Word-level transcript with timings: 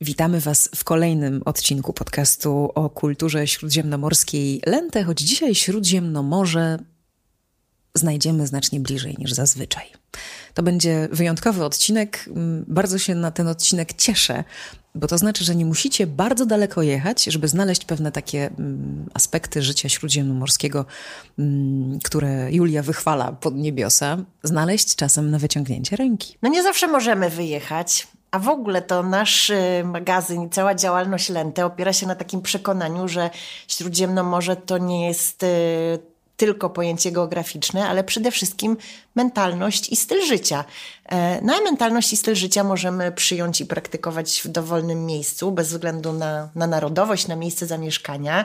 Witamy 0.00 0.40
Was 0.40 0.68
w 0.74 0.84
kolejnym 0.84 1.42
odcinku 1.44 1.92
podcastu 1.92 2.70
o 2.74 2.90
kulturze 2.90 3.46
śródziemnomorskiej 3.46 4.62
Lente, 4.66 5.04
choć 5.04 5.20
dzisiaj 5.20 5.54
Śródziemnomorze 5.54 6.78
znajdziemy 7.94 8.46
znacznie 8.46 8.80
bliżej 8.80 9.16
niż 9.18 9.32
zazwyczaj. 9.32 9.84
To 10.54 10.62
będzie 10.62 11.08
wyjątkowy 11.12 11.64
odcinek. 11.64 12.28
Bardzo 12.66 12.98
się 12.98 13.14
na 13.14 13.30
ten 13.30 13.48
odcinek 13.48 13.92
cieszę, 13.92 14.44
bo 14.94 15.06
to 15.06 15.18
znaczy, 15.18 15.44
że 15.44 15.54
nie 15.54 15.66
musicie 15.66 16.06
bardzo 16.06 16.46
daleko 16.46 16.82
jechać, 16.82 17.24
żeby 17.24 17.48
znaleźć 17.48 17.84
pewne 17.84 18.12
takie 18.12 18.50
aspekty 19.14 19.62
życia 19.62 19.88
śródziemnomorskiego, 19.88 20.84
które 22.04 22.52
Julia 22.52 22.82
wychwala 22.82 23.32
pod 23.32 23.54
niebiosa, 23.56 24.18
znaleźć 24.42 24.96
czasem 24.96 25.30
na 25.30 25.38
wyciągnięcie 25.38 25.96
ręki. 25.96 26.38
No 26.42 26.48
nie 26.48 26.62
zawsze 26.62 26.86
możemy 26.86 27.30
wyjechać. 27.30 28.06
A 28.30 28.38
w 28.38 28.48
ogóle 28.48 28.82
to 28.82 29.02
nasz 29.02 29.50
y, 29.50 29.82
magazyn 29.84 30.42
i 30.42 30.50
cała 30.50 30.74
działalność 30.74 31.28
Lente 31.28 31.66
opiera 31.66 31.92
się 31.92 32.06
na 32.06 32.14
takim 32.14 32.42
przekonaniu, 32.42 33.08
że 33.08 33.30
Śródziemnomorze 33.68 34.56
to 34.56 34.78
nie 34.78 35.06
jest 35.06 35.42
y, 35.42 35.98
tylko 36.36 36.70
pojęcie 36.70 37.12
geograficzne, 37.12 37.88
ale 37.88 38.04
przede 38.04 38.30
wszystkim 38.30 38.76
mentalność 39.14 39.88
i 39.92 39.96
styl 39.96 40.26
życia. 40.26 40.64
E, 41.08 41.40
no 41.42 41.54
a 41.54 41.60
mentalność 41.60 42.12
i 42.12 42.16
styl 42.16 42.34
życia 42.34 42.64
możemy 42.64 43.12
przyjąć 43.12 43.60
i 43.60 43.66
praktykować 43.66 44.42
w 44.44 44.48
dowolnym 44.48 45.06
miejscu, 45.06 45.52
bez 45.52 45.68
względu 45.68 46.12
na, 46.12 46.48
na 46.54 46.66
narodowość, 46.66 47.28
na 47.28 47.36
miejsce 47.36 47.66
zamieszkania. 47.66 48.44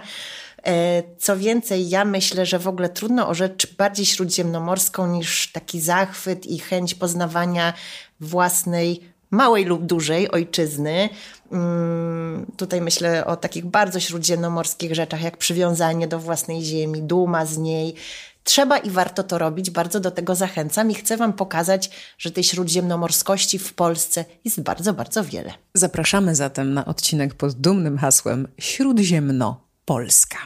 E, 0.66 1.03
co 1.17 1.38
więcej, 1.38 1.89
ja 1.89 2.05
myślę, 2.05 2.45
że 2.45 2.59
w 2.59 2.67
ogóle 2.67 2.89
trudno 2.89 3.27
o 3.27 3.34
rzecz 3.34 3.75
bardziej 3.75 4.05
śródziemnomorską 4.05 5.08
niż 5.08 5.52
taki 5.52 5.81
zachwyt 5.81 6.45
i 6.45 6.59
chęć 6.59 6.95
poznawania 6.95 7.73
własnej 8.20 9.11
małej 9.31 9.66
lub 9.66 9.85
dużej 9.85 10.31
ojczyzny. 10.31 11.09
Mm, 11.52 12.45
tutaj 12.58 12.81
myślę 12.81 13.26
o 13.26 13.35
takich 13.35 13.66
bardzo 13.66 13.99
śródziemnomorskich 13.99 14.95
rzeczach, 14.95 15.22
jak 15.22 15.38
przywiązanie 15.38 16.08
do 16.08 16.19
własnej 16.19 16.61
ziemi, 16.64 17.02
duma 17.02 17.45
z 17.45 17.58
niej. 17.58 17.95
Trzeba 18.44 18.78
i 18.78 18.89
warto 18.89 19.23
to 19.23 19.38
robić, 19.38 19.69
bardzo 19.69 20.00
do 20.00 20.11
tego 20.11 20.36
zachęcam 20.36 20.91
i 20.91 20.94
chcę 20.94 21.17
Wam 21.17 21.33
pokazać, 21.33 21.89
że 22.17 22.31
tej 22.31 22.44
śródziemnomorskości 22.44 23.59
w 23.59 23.73
Polsce 23.73 24.25
jest 24.45 24.61
bardzo, 24.61 24.94
bardzo 24.94 25.23
wiele. 25.23 25.53
Zapraszamy 25.73 26.36
zatem 26.36 26.73
na 26.73 26.86
odcinek 26.86 27.34
pod 27.34 27.53
dumnym 27.53 27.97
hasłem 27.97 28.47
Śródziemno 28.59 29.61
Polska. 29.86 30.38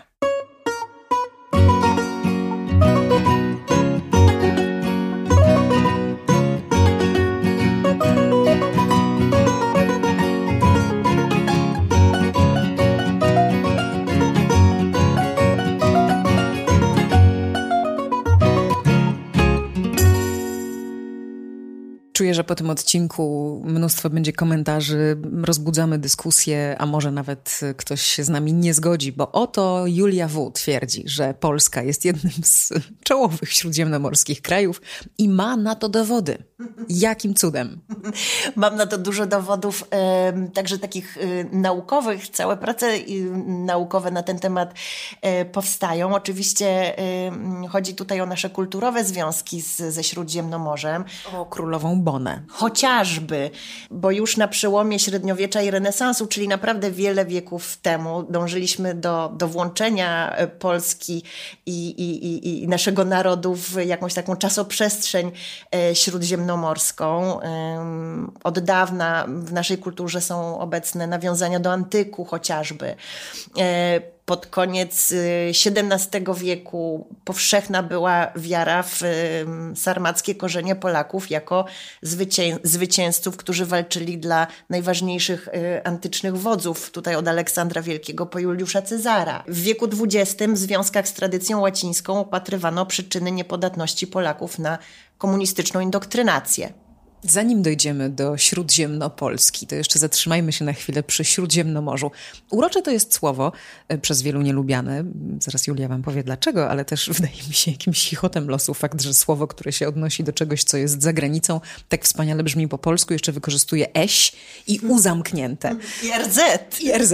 Czuję, 22.15 22.33
że 22.33 22.43
po 22.43 22.55
tym 22.55 22.69
odcinku 22.69 23.61
mnóstwo 23.65 24.09
będzie 24.09 24.33
komentarzy, 24.33 25.17
rozbudzamy 25.43 25.99
dyskusję, 25.99 26.75
a 26.79 26.85
może 26.85 27.11
nawet 27.11 27.59
ktoś 27.77 28.01
się 28.01 28.23
z 28.23 28.29
nami 28.29 28.53
nie 28.53 28.73
zgodzi, 28.73 29.11
bo 29.11 29.31
oto 29.31 29.83
Julia 29.87 30.27
W. 30.27 30.51
twierdzi, 30.51 31.03
że 31.05 31.33
Polska 31.33 31.83
jest 31.83 32.05
jednym 32.05 32.33
z 32.43 32.73
czołowych 33.03 33.51
śródziemnomorskich 33.51 34.41
krajów 34.41 34.81
i 35.17 35.29
ma 35.29 35.57
na 35.57 35.75
to 35.75 35.89
dowody. 35.89 36.37
Jakim 36.89 37.33
cudem? 37.33 37.81
Mam 38.55 38.75
na 38.75 38.85
to 38.85 38.97
dużo 38.97 39.25
dowodów, 39.25 39.89
także 40.53 40.79
takich 40.79 41.17
y, 41.17 41.49
naukowych. 41.51 42.29
Całe 42.29 42.57
prace 42.57 42.95
y, 42.95 43.31
naukowe 43.47 44.11
na 44.11 44.23
ten 44.23 44.39
temat 44.39 44.73
e, 45.21 45.45
powstają. 45.45 46.15
Oczywiście 46.15 46.95
chodzi 47.69 47.95
tutaj 47.95 48.21
o 48.21 48.25
nasze 48.25 48.49
kulturowe 48.49 49.03
związki 49.03 49.61
z, 49.61 49.77
ze 49.77 50.03
Śródziemnomorzem. 50.03 51.03
O 51.33 51.45
królową 51.45 52.01
Chociażby, 52.49 53.51
bo 53.91 54.11
już 54.11 54.37
na 54.37 54.47
przełomie 54.47 54.99
średniowiecza 54.99 55.61
i 55.61 55.71
renesansu, 55.71 56.27
czyli 56.27 56.47
naprawdę 56.47 56.91
wiele 56.91 57.25
wieków 57.25 57.77
temu, 57.77 58.23
dążyliśmy 58.23 58.93
do, 58.93 59.33
do 59.37 59.47
włączenia 59.47 60.35
e, 60.35 60.47
Polski 60.47 61.23
i, 61.65 61.87
i, 61.89 62.25
i, 62.25 62.63
i 62.63 62.67
naszego 62.67 63.05
narodu 63.05 63.55
w 63.55 63.75
jakąś 63.85 64.13
taką 64.13 64.35
czasoprzestrzeń 64.35 65.31
e, 65.75 65.95
śródziemnomorską. 65.95 67.39
Od 68.43 68.59
dawna 68.59 69.25
w 69.27 69.53
naszej 69.53 69.77
kulturze 69.77 70.21
są 70.21 70.59
obecne 70.59 71.07
nawiązania 71.07 71.59
do 71.59 71.71
antyku 71.71 72.25
chociażby 72.25 72.95
e, 73.57 74.14
pod 74.25 74.47
koniec 74.47 75.13
XVII 75.49 76.31
y, 76.31 76.33
wieku 76.35 77.07
powszechna 77.25 77.83
była 77.83 78.31
wiara 78.35 78.83
w 78.83 79.01
sarmackie 79.75 80.35
korzenie 80.35 80.75
Polaków 80.75 81.29
jako 81.29 81.65
zwycię 82.01 82.57
zwycięzców, 82.63 83.37
którzy 83.37 83.65
walczyli 83.65 84.17
dla 84.17 84.47
najważniejszych 84.69 85.47
y, 85.47 85.83
antycznych 85.83 86.37
wodzów, 86.37 86.91
tutaj 86.91 87.15
od 87.15 87.27
Aleksandra 87.27 87.81
Wielkiego 87.81 88.25
po 88.25 88.39
Juliusza 88.39 88.81
Cezara. 88.81 89.43
W 89.47 89.61
wieku 89.61 89.87
XX 90.03 90.53
w 90.53 90.57
związkach 90.57 91.07
z 91.07 91.13
tradycją 91.13 91.59
łacińską 91.59 92.19
opatrywano 92.19 92.85
przyczyny 92.85 93.31
niepodatności 93.31 94.07
Polaków 94.07 94.59
na 94.59 94.77
komunistyczną 95.17 95.79
indoktrynację. 95.79 96.84
Zanim 97.29 97.61
dojdziemy 97.61 98.09
do 98.09 98.37
Śródziemnopolski, 98.37 99.67
to 99.67 99.75
jeszcze 99.75 99.99
zatrzymajmy 99.99 100.51
się 100.51 100.65
na 100.65 100.73
chwilę 100.73 101.03
przy 101.03 101.25
Śródziemnomorzu. 101.25 102.11
Urocze 102.49 102.81
to 102.81 102.91
jest 102.91 103.13
słowo, 103.13 103.51
e, 103.87 103.97
przez 103.97 104.21
wielu 104.21 104.41
nielubiane. 104.41 105.03
Zaraz 105.39 105.67
Julia 105.67 105.87
wam 105.87 106.03
powie 106.03 106.23
dlaczego, 106.23 106.69
ale 106.69 106.85
też 106.85 107.09
wydaje 107.19 107.43
mi 107.47 107.53
się 107.53 107.71
jakimś 107.71 108.09
chichotem 108.09 108.49
losu 108.49 108.73
fakt, 108.73 109.01
że 109.01 109.13
słowo, 109.13 109.47
które 109.47 109.71
się 109.71 109.87
odnosi 109.87 110.23
do 110.23 110.33
czegoś, 110.33 110.63
co 110.63 110.77
jest 110.77 111.01
za 111.01 111.13
granicą, 111.13 111.61
tak 111.89 112.03
wspaniale 112.03 112.43
brzmi 112.43 112.67
po 112.67 112.77
polsku, 112.77 113.13
jeszcze 113.13 113.31
wykorzystuje 113.31 113.93
eś 113.93 114.31
i 114.67 114.79
u 114.79 114.99
zamknięte. 114.99 115.75
I 116.03 116.11
RZ. 116.23 116.39
I 116.81 116.91
RZ. 116.91 117.13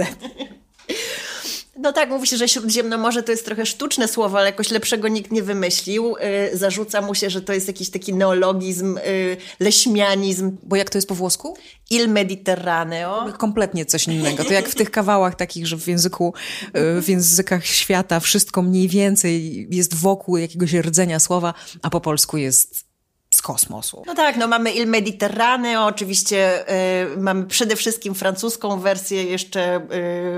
No 1.76 1.92
tak, 1.92 2.10
mówi 2.10 2.26
się, 2.26 2.36
że 2.36 2.48
Śródziemnomorze 2.48 3.22
to 3.22 3.32
jest 3.32 3.44
trochę 3.44 3.66
sztuczne 3.66 4.08
słowo, 4.08 4.38
ale 4.38 4.46
jakoś 4.46 4.70
lepszego 4.70 5.08
nikt 5.08 5.32
nie 5.32 5.42
wymyślił. 5.42 6.14
Yy, 6.50 6.58
zarzuca 6.58 7.00
mu 7.00 7.14
się, 7.14 7.30
że 7.30 7.42
to 7.42 7.52
jest 7.52 7.66
jakiś 7.66 7.90
taki 7.90 8.14
neologizm, 8.14 8.96
yy, 9.06 9.36
leśmianizm. 9.60 10.56
Bo 10.62 10.76
jak 10.76 10.90
to 10.90 10.98
jest 10.98 11.08
po 11.08 11.14
włosku? 11.14 11.56
Il 11.90 12.08
Mediterraneo. 12.08 13.32
Kompletnie 13.38 13.86
coś 13.86 14.06
innego. 14.06 14.44
To 14.44 14.52
jak 14.52 14.68
w 14.68 14.74
tych 14.74 14.90
kawałach 14.90 15.34
takich, 15.34 15.66
że 15.66 15.76
w 15.76 15.88
języku, 15.88 16.34
yy, 16.74 17.02
w 17.02 17.08
językach 17.08 17.66
świata 17.66 18.20
wszystko 18.20 18.62
mniej 18.62 18.88
więcej 18.88 19.66
jest 19.70 19.94
wokół 19.94 20.36
jakiegoś 20.36 20.72
rdzenia 20.72 21.20
słowa, 21.20 21.54
a 21.82 21.90
po 21.90 22.00
polsku 22.00 22.36
jest 22.36 22.91
kosmosu. 23.42 24.02
No 24.06 24.14
tak, 24.14 24.36
no 24.36 24.48
mamy 24.48 24.70
Il 24.70 24.86
Mediterraneo, 24.86 25.86
oczywiście 25.86 26.64
y, 27.12 27.16
mamy 27.16 27.46
przede 27.46 27.76
wszystkim 27.76 28.14
francuską 28.14 28.80
wersję 28.80 29.24
jeszcze 29.24 29.86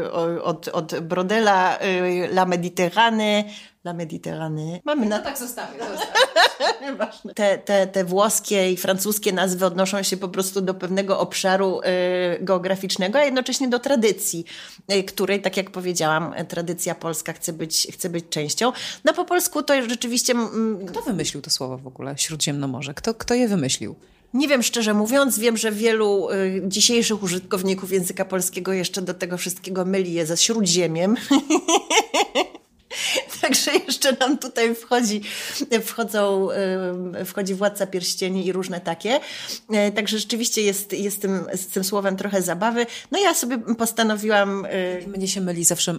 y, 0.04 0.42
od, 0.42 0.68
od 0.68 1.00
Brodela, 1.00 1.78
y, 1.80 2.28
La 2.32 2.44
Méditerranée, 2.46 3.44
La 3.84 3.92
Méditerranée. 3.92 4.80
Mamy 4.84 5.06
na... 5.06 5.18
No 5.18 5.24
tak 5.24 5.38
zostawię. 5.38 5.78
zostawię. 6.98 7.34
te, 7.34 7.58
te, 7.58 7.86
te 7.86 8.04
włoskie 8.04 8.72
i 8.72 8.76
francuskie 8.76 9.32
nazwy 9.32 9.66
odnoszą 9.66 10.02
się 10.02 10.16
po 10.16 10.28
prostu 10.28 10.60
do 10.60 10.74
pewnego 10.74 11.20
obszaru 11.20 11.80
y, 11.80 12.44
geograficznego, 12.44 13.18
a 13.18 13.24
jednocześnie 13.24 13.68
do 13.68 13.78
tradycji, 13.78 14.44
y, 14.92 15.02
której, 15.02 15.42
tak 15.42 15.56
jak 15.56 15.70
powiedziałam, 15.70 16.34
tradycja 16.48 16.94
polska 16.94 17.32
chce 17.32 17.52
być, 17.52 17.88
chce 17.92 18.10
być 18.10 18.24
częścią. 18.30 18.72
No 19.04 19.14
po 19.14 19.24
polsku 19.24 19.62
to 19.62 19.82
rzeczywiście... 19.82 20.32
Mm, 20.32 20.86
kto 20.86 21.02
wymyślił 21.02 21.42
to 21.42 21.50
słowo 21.50 21.78
w 21.78 21.86
ogóle, 21.86 22.18
Śródziemnomorze? 22.18 22.94
Kto, 22.94 23.14
kto 23.14 23.34
je 23.34 23.48
wymyślił? 23.48 23.94
Nie 24.34 24.48
wiem 24.48 24.62
szczerze 24.62 24.94
mówiąc, 24.94 25.38
wiem, 25.38 25.56
że 25.56 25.72
wielu 25.72 26.30
y, 26.30 26.62
dzisiejszych 26.68 27.22
użytkowników 27.22 27.92
języka 27.92 28.24
polskiego 28.24 28.72
jeszcze 28.72 29.02
do 29.02 29.14
tego 29.14 29.38
wszystkiego 29.38 29.84
myli 29.84 30.12
je 30.12 30.26
ze 30.26 30.36
śródziemiem. 30.36 31.16
Także 33.44 33.70
jeszcze 33.86 34.16
nam 34.20 34.38
tutaj 34.38 34.74
wchodzi, 34.74 35.20
wchodzą, 35.84 36.48
wchodzi 37.24 37.54
Władca 37.54 37.86
Pierścieni 37.86 38.46
i 38.46 38.52
różne 38.52 38.80
takie. 38.80 39.20
E, 39.70 39.92
także 39.92 40.18
rzeczywiście 40.18 40.62
jest, 40.62 40.92
jest 40.92 41.22
tym, 41.22 41.44
z 41.54 41.66
tym 41.66 41.84
słowem 41.84 42.16
trochę 42.16 42.42
zabawy. 42.42 42.86
No 43.10 43.18
ja 43.18 43.34
sobie 43.34 43.58
postanowiłam... 43.58 44.64
E, 44.64 45.08
Mnie 45.08 45.28
się 45.28 45.40
myli 45.40 45.64
zawsze 45.64 45.98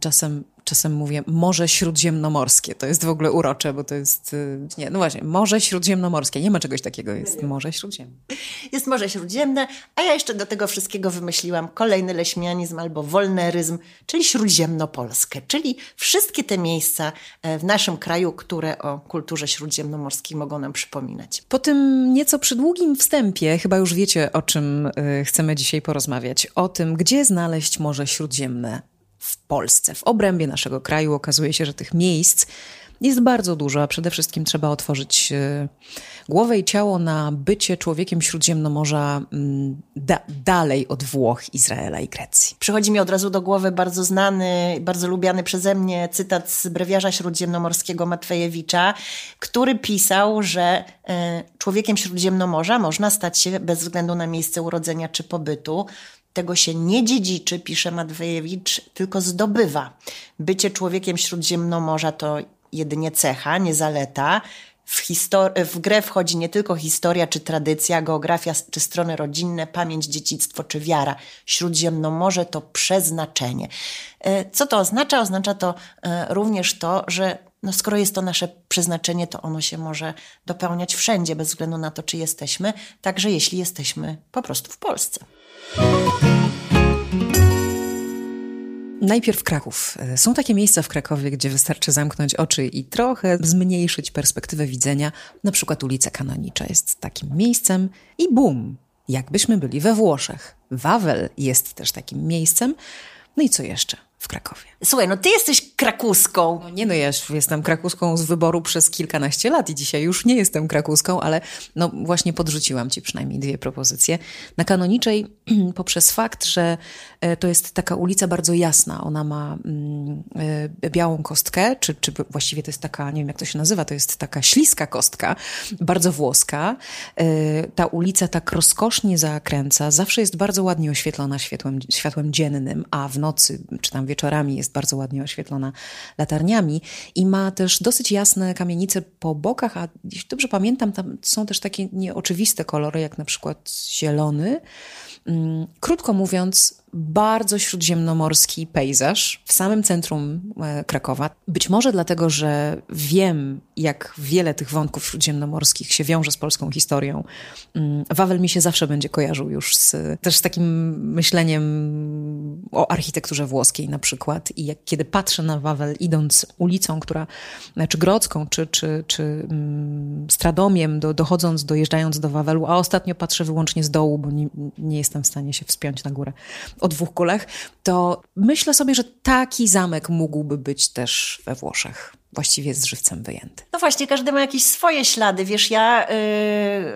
czasem 0.00 0.44
czasem 0.64 0.94
mówię 0.94 1.22
Morze 1.26 1.68
Śródziemnomorskie. 1.68 2.74
To 2.74 2.86
jest 2.86 3.04
w 3.04 3.08
ogóle 3.08 3.32
urocze, 3.32 3.72
bo 3.72 3.84
to 3.84 3.94
jest, 3.94 4.34
y, 4.34 4.58
nie, 4.78 4.90
no 4.90 4.98
właśnie, 4.98 5.22
Morze 5.22 5.60
Śródziemnomorskie. 5.60 6.40
Nie 6.40 6.50
ma 6.50 6.60
czegoś 6.60 6.80
takiego, 6.80 7.12
jest 7.12 7.42
Morze 7.42 7.72
Śródziemne. 7.72 8.16
Jest 8.72 8.86
Morze 8.86 9.08
Śródziemne, 9.08 9.66
a 9.96 10.02
ja 10.02 10.12
jeszcze 10.12 10.34
do 10.34 10.46
tego 10.46 10.66
wszystkiego 10.66 11.10
wymyśliłam 11.10 11.68
kolejny 11.68 12.14
leśmianizm 12.14 12.78
albo 12.78 13.02
wolneryzm, 13.02 13.78
czyli 14.06 14.24
Śródziemnopolskę, 14.24 15.40
czyli 15.48 15.76
wszystkie 15.96 16.44
te 16.44 16.58
miejsca 16.58 17.12
e, 17.42 17.58
w 17.58 17.64
naszym 17.64 17.96
kraju, 17.96 18.32
które 18.32 18.78
o 18.78 18.98
kulturze 18.98 19.48
śródziemnomorskiej 19.48 20.36
mogą 20.36 20.58
nam 20.58 20.72
przypominać. 20.72 21.42
Po 21.48 21.58
tym 21.58 22.08
nieco 22.14 22.38
przydługim 22.38 22.96
wstępie, 22.96 23.58
chyba 23.58 23.76
już 23.76 23.94
wiecie, 23.94 24.32
o 24.32 24.42
czym 24.42 24.86
y, 24.86 25.24
chcemy 25.24 25.54
dzisiaj 25.54 25.82
porozmawiać. 25.82 26.46
O 26.46 26.68
tym, 26.68 26.94
gdzie 26.94 27.24
znaleźć 27.24 27.78
Morze 27.78 28.06
Śródziemne 28.06 28.93
w 29.24 29.36
Polsce, 29.36 29.94
w 29.94 30.02
obrębie 30.02 30.46
naszego 30.46 30.80
kraju. 30.80 31.14
Okazuje 31.14 31.52
się, 31.52 31.66
że 31.66 31.74
tych 31.74 31.94
miejsc 31.94 32.46
jest 33.00 33.20
bardzo 33.20 33.56
dużo, 33.56 33.82
a 33.82 33.86
przede 33.86 34.10
wszystkim 34.10 34.44
trzeba 34.44 34.68
otworzyć 34.68 35.32
e, 35.32 35.68
głowę 36.28 36.58
i 36.58 36.64
ciało 36.64 36.98
na 36.98 37.32
bycie 37.32 37.76
człowiekiem 37.76 38.22
Śródziemnomorza 38.22 39.22
mm, 39.32 39.82
da 39.96 40.18
dalej 40.44 40.88
od 40.88 41.04
Włoch, 41.04 41.54
Izraela 41.54 42.00
i 42.00 42.08
Grecji. 42.08 42.56
Przychodzi 42.58 42.90
mi 42.90 42.98
od 42.98 43.10
razu 43.10 43.30
do 43.30 43.40
głowy 43.42 43.72
bardzo 43.72 44.04
znany, 44.04 44.78
bardzo 44.80 45.08
lubiany 45.08 45.42
przeze 45.42 45.74
mnie 45.74 46.08
cytat 46.12 46.50
z 46.50 46.68
brewiarza 46.68 47.12
śródziemnomorskiego 47.12 48.06
Matwejewicza, 48.06 48.94
który 49.38 49.78
pisał, 49.78 50.42
że 50.42 50.84
e, 51.08 51.44
człowiekiem 51.58 51.96
Śródziemnomorza 51.96 52.78
można 52.78 53.10
stać 53.10 53.38
się 53.38 53.60
bez 53.60 53.78
względu 53.78 54.14
na 54.14 54.26
miejsce 54.26 54.62
urodzenia 54.62 55.08
czy 55.08 55.24
pobytu. 55.24 55.86
Tego 56.34 56.56
się 56.56 56.74
nie 56.74 57.04
dziedziczy, 57.04 57.58
pisze 57.58 57.90
Matwejewicz, 57.90 58.80
tylko 58.94 59.20
zdobywa. 59.20 59.96
Bycie 60.38 60.70
człowiekiem 60.70 61.16
Śródziemnomorza 61.16 62.12
to 62.12 62.38
jedynie 62.72 63.10
cecha, 63.10 63.58
nie 63.58 63.74
zaleta. 63.74 64.40
W, 64.86 65.02
w, 65.64 65.78
grę 65.78 66.02
wchodzi 66.02 66.36
nie 66.36 66.48
tylko 66.48 66.76
historia 66.76 67.26
czy 67.26 67.40
tradycja, 67.40 68.02
geografia 68.02 68.52
czy 68.70 68.80
strony 68.80 69.16
rodzinne, 69.16 69.66
pamięć, 69.66 70.04
dziedzictwo 70.04 70.64
czy 70.64 70.80
wiara. 70.80 71.16
Śródziemnomorze 71.46 72.46
to 72.46 72.60
przeznaczenie. 72.60 73.68
E, 74.20 74.50
co 74.50 74.66
to 74.66 74.78
oznacza? 74.78 75.20
Oznacza 75.20 75.54
to 75.54 75.74
e, 76.02 76.34
również 76.34 76.78
to, 76.78 77.04
że 77.06 77.38
no 77.62 77.72
skoro 77.72 77.96
jest 77.96 78.14
to 78.14 78.22
nasze 78.22 78.48
przeznaczenie, 78.68 79.26
to 79.26 79.42
ono 79.42 79.60
się 79.60 79.78
może 79.78 80.14
dopełniać 80.46 80.94
wszędzie, 80.94 81.36
bez 81.36 81.48
względu 81.48 81.78
na 81.78 81.90
to, 81.90 82.02
czy 82.02 82.16
jesteśmy, 82.16 82.72
także 83.02 83.30
jeśli 83.30 83.58
jesteśmy 83.58 84.16
po 84.32 84.42
prostu 84.42 84.72
w 84.72 84.78
Polsce. 84.78 85.24
Najpierw 89.00 89.42
Kraków. 89.42 89.98
E, 90.00 90.18
są 90.18 90.34
takie 90.34 90.54
miejsca 90.54 90.82
w 90.82 90.88
Krakowie, 90.88 91.30
gdzie 91.30 91.50
wystarczy 91.50 91.92
zamknąć 91.92 92.34
oczy 92.34 92.66
i 92.66 92.84
trochę 92.84 93.38
zmniejszyć 93.40 94.10
perspektywę 94.10 94.66
widzenia. 94.66 95.12
Na 95.44 95.52
przykład 95.52 95.84
ulica 95.84 96.10
Kanonicza 96.10 96.64
jest 96.68 97.00
takim 97.00 97.36
miejscem 97.36 97.88
i 98.18 98.34
bum, 98.34 98.76
jakbyśmy 99.08 99.58
byli 99.58 99.80
we 99.80 99.94
Włoszech. 99.94 100.56
Wawel 100.70 101.28
jest 101.38 101.74
też 101.74 101.92
takim 101.92 102.26
miejscem. 102.26 102.74
No 103.36 103.42
i 103.42 103.50
co 103.50 103.62
jeszcze? 103.62 103.96
W 104.24 104.28
Krakowie. 104.28 104.60
Słuchaj, 104.84 105.08
no 105.08 105.16
ty 105.16 105.28
jesteś 105.28 105.74
krakuską. 105.76 106.60
No 106.62 106.70
nie 106.70 106.86
no, 106.86 106.94
ja 106.94 107.10
jestem 107.30 107.62
krakuską 107.62 108.16
z 108.16 108.22
wyboru 108.22 108.62
przez 108.62 108.90
kilkanaście 108.90 109.50
lat 109.50 109.70
i 109.70 109.74
dzisiaj 109.74 110.02
już 110.02 110.24
nie 110.24 110.36
jestem 110.36 110.68
krakuską, 110.68 111.20
ale 111.20 111.40
no 111.76 111.90
właśnie 112.04 112.32
podrzuciłam 112.32 112.90
ci 112.90 113.02
przynajmniej 113.02 113.38
dwie 113.38 113.58
propozycje. 113.58 114.18
Na 114.56 114.64
Kanoniczej 114.64 115.26
poprzez 115.74 116.10
fakt, 116.10 116.44
że 116.44 116.78
e, 117.20 117.36
to 117.36 117.48
jest 117.48 117.74
taka 117.74 117.94
ulica 117.94 118.28
bardzo 118.28 118.52
jasna. 118.52 119.04
Ona 119.04 119.24
ma 119.24 119.58
mm, 119.64 120.22
e, 120.84 120.90
białą 120.90 121.22
kostkę, 121.22 121.76
czy, 121.76 121.94
czy 121.94 122.12
właściwie 122.30 122.62
to 122.62 122.68
jest 122.68 122.80
taka, 122.80 123.10
nie 123.10 123.20
wiem 123.20 123.28
jak 123.28 123.38
to 123.38 123.44
się 123.44 123.58
nazywa, 123.58 123.84
to 123.84 123.94
jest 123.94 124.16
taka 124.16 124.42
śliska 124.42 124.86
kostka, 124.86 125.36
bardzo 125.80 126.12
włoska. 126.12 126.76
E, 127.16 127.24
ta 127.66 127.86
ulica 127.86 128.28
tak 128.28 128.52
rozkosznie 128.52 129.18
zakręca, 129.18 129.90
zawsze 129.90 130.20
jest 130.20 130.36
bardzo 130.36 130.62
ładnie 130.62 130.90
oświetlona 130.90 131.38
światłem, 131.38 131.78
światłem 131.92 132.32
dziennym, 132.32 132.84
a 132.90 133.08
w 133.08 133.18
nocy, 133.18 133.58
czy 133.80 133.90
tam 133.90 134.06
wieczorami 134.14 134.56
jest 134.56 134.72
bardzo 134.72 134.96
ładnie 134.96 135.22
oświetlona 135.22 135.72
latarniami 136.18 136.82
i 137.14 137.26
ma 137.26 137.50
też 137.50 137.82
dosyć 137.82 138.12
jasne 138.12 138.54
kamienice 138.54 139.02
po 139.02 139.34
bokach, 139.34 139.76
a 139.76 139.88
jeśli 140.04 140.28
dobrze 140.28 140.48
pamiętam, 140.48 140.92
tam 140.92 141.16
są 141.22 141.46
też 141.46 141.60
takie 141.60 141.88
nieoczywiste 141.92 142.64
kolory, 142.64 143.00
jak 143.00 143.18
na 143.18 143.24
przykład 143.24 143.70
zielony. 143.90 144.60
Mm, 145.26 145.66
krótko 145.80 146.12
mówiąc, 146.12 146.84
bardzo 146.94 147.58
śródziemnomorski 147.58 148.66
pejzaż 148.66 149.42
w 149.44 149.52
samym 149.52 149.82
centrum 149.82 150.40
e, 150.62 150.84
Krakowa. 150.84 151.30
Być 151.48 151.70
może 151.70 151.92
dlatego, 151.92 152.30
że 152.30 152.82
wiem, 152.88 153.60
jak 153.76 154.14
wiele 154.18 154.54
tych 154.54 154.70
wątków 154.70 155.06
śródziemnomorskich 155.06 155.92
się 155.92 156.04
wiąże 156.04 156.30
z 156.30 156.36
polską 156.36 156.70
historią. 156.70 157.24
Mm, 157.74 158.04
Wawel 158.10 158.40
mi 158.40 158.48
się 158.48 158.60
zawsze 158.60 158.86
będzie 158.86 159.08
kojarzył 159.08 159.50
już 159.50 159.76
z, 159.76 159.96
też 160.20 160.36
z 160.36 160.42
takim 160.42 160.90
myśleniem 161.14 161.62
o 162.72 162.90
architekturze 162.90 163.46
włoskiej 163.46 163.88
na 163.88 163.98
przykład. 163.98 164.52
I 164.56 164.64
jak, 164.64 164.78
kiedy 164.84 165.04
patrzę 165.04 165.42
na 165.42 165.60
Wawel 165.60 165.96
idąc 166.00 166.46
ulicą, 166.58 167.00
która, 167.00 167.26
czy 167.88 167.98
Grodzką, 167.98 168.46
czy, 168.46 168.66
czy, 168.66 169.04
czy 169.06 169.46
um, 169.48 170.26
Stradomiem, 170.30 171.00
do, 171.00 171.14
dochodząc, 171.14 171.64
dojeżdżając 171.64 172.20
do 172.20 172.30
Wawelu, 172.30 172.66
a 172.66 172.76
ostatnio 172.76 173.14
patrzę 173.14 173.44
wyłącznie 173.44 173.84
z 173.84 173.90
dołu, 173.90 174.18
bo 174.18 174.30
nie, 174.30 174.48
nie 174.78 174.98
jestem 174.98 175.13
w 175.22 175.26
stanie 175.26 175.52
się 175.52 175.64
wspiąć 175.64 176.04
na 176.04 176.10
górę 176.10 176.32
o 176.80 176.88
dwóch 176.88 177.14
kulach, 177.14 177.46
to 177.82 178.22
myślę 178.36 178.74
sobie, 178.74 178.94
że 178.94 179.04
taki 179.04 179.68
zamek 179.68 180.08
mógłby 180.08 180.58
być 180.58 180.88
też 180.88 181.42
we 181.44 181.54
Włoszech 181.54 182.16
właściwie 182.34 182.74
z 182.74 182.84
żywcem 182.84 183.22
wyjęty. 183.22 183.64
No 183.72 183.78
właśnie, 183.78 184.06
każdy 184.06 184.32
ma 184.32 184.40
jakieś 184.40 184.64
swoje 184.64 185.04
ślady. 185.04 185.44
Wiesz, 185.44 185.70
ja 185.70 186.08
y, 186.08 186.12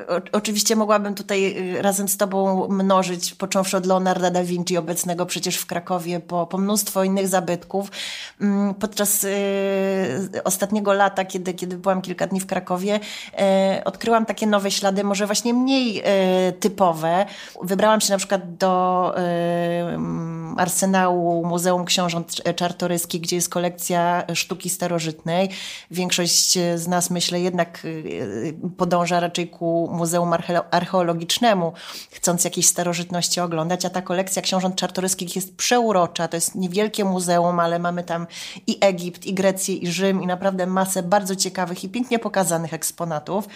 o, 0.08 0.20
oczywiście 0.32 0.76
mogłabym 0.76 1.14
tutaj 1.14 1.56
y, 1.76 1.82
razem 1.82 2.08
z 2.08 2.16
Tobą 2.16 2.68
mnożyć, 2.68 3.34
począwszy 3.34 3.76
od 3.76 3.86
Leonarda 3.86 4.30
da 4.30 4.44
Vinci, 4.44 4.76
obecnego 4.76 5.26
przecież 5.26 5.56
w 5.56 5.66
Krakowie, 5.66 6.20
po, 6.20 6.46
po 6.46 6.58
mnóstwo 6.58 7.04
innych 7.04 7.28
zabytków. 7.28 7.90
Mm, 8.40 8.74
podczas 8.74 9.24
y, 9.24 10.42
ostatniego 10.44 10.92
lata, 10.92 11.24
kiedy, 11.24 11.54
kiedy 11.54 11.76
byłam 11.76 12.02
kilka 12.02 12.26
dni 12.26 12.40
w 12.40 12.46
Krakowie, 12.46 13.00
odkryłam 13.84 14.26
takie 14.26 14.46
nowe 14.46 14.70
ślady, 14.70 15.04
może 15.04 15.26
właśnie 15.26 15.54
mniej 15.54 16.02
typowe. 16.60 17.26
Wybrałam 17.62 18.00
się 18.00 18.12
na 18.12 18.18
przykład 18.18 18.56
do 18.56 19.14
mm, 19.16 20.54
Arsenału 20.58 21.46
Muzeum 21.46 21.84
Książąt 21.84 22.42
Czartoryskich, 22.56 23.20
gdzie 23.20 23.36
jest 23.36 23.48
kolekcja 23.48 24.24
sztuki 24.34 24.70
starożytnej 24.70 25.27
Większość 25.90 26.58
z 26.76 26.86
nas, 26.88 27.10
myślę, 27.10 27.40
jednak 27.40 27.84
y, 27.84 28.54
podąża 28.76 29.20
raczej 29.20 29.48
ku 29.48 29.88
Muzeum 29.92 30.34
Archeologicznemu, 30.70 31.72
chcąc 32.10 32.44
jakieś 32.44 32.66
starożytności 32.66 33.40
oglądać, 33.40 33.84
a 33.84 33.90
ta 33.90 34.02
kolekcja 34.02 34.42
książąt 34.42 34.76
czartoryskich 34.76 35.36
jest 35.36 35.56
przeurocza. 35.56 36.28
To 36.28 36.36
jest 36.36 36.54
niewielkie 36.54 37.04
muzeum, 37.04 37.60
ale 37.60 37.78
mamy 37.78 38.04
tam 38.04 38.26
i 38.66 38.78
Egipt, 38.80 39.26
i 39.26 39.34
Grecję, 39.34 39.74
i 39.74 39.86
Rzym, 39.86 40.22
i 40.22 40.26
naprawdę 40.26 40.66
masę 40.66 41.02
bardzo 41.02 41.36
ciekawych 41.36 41.84
i 41.84 41.88
pięknie 41.88 42.18
pokazanych 42.18 42.74
eksponatów. 42.74 43.48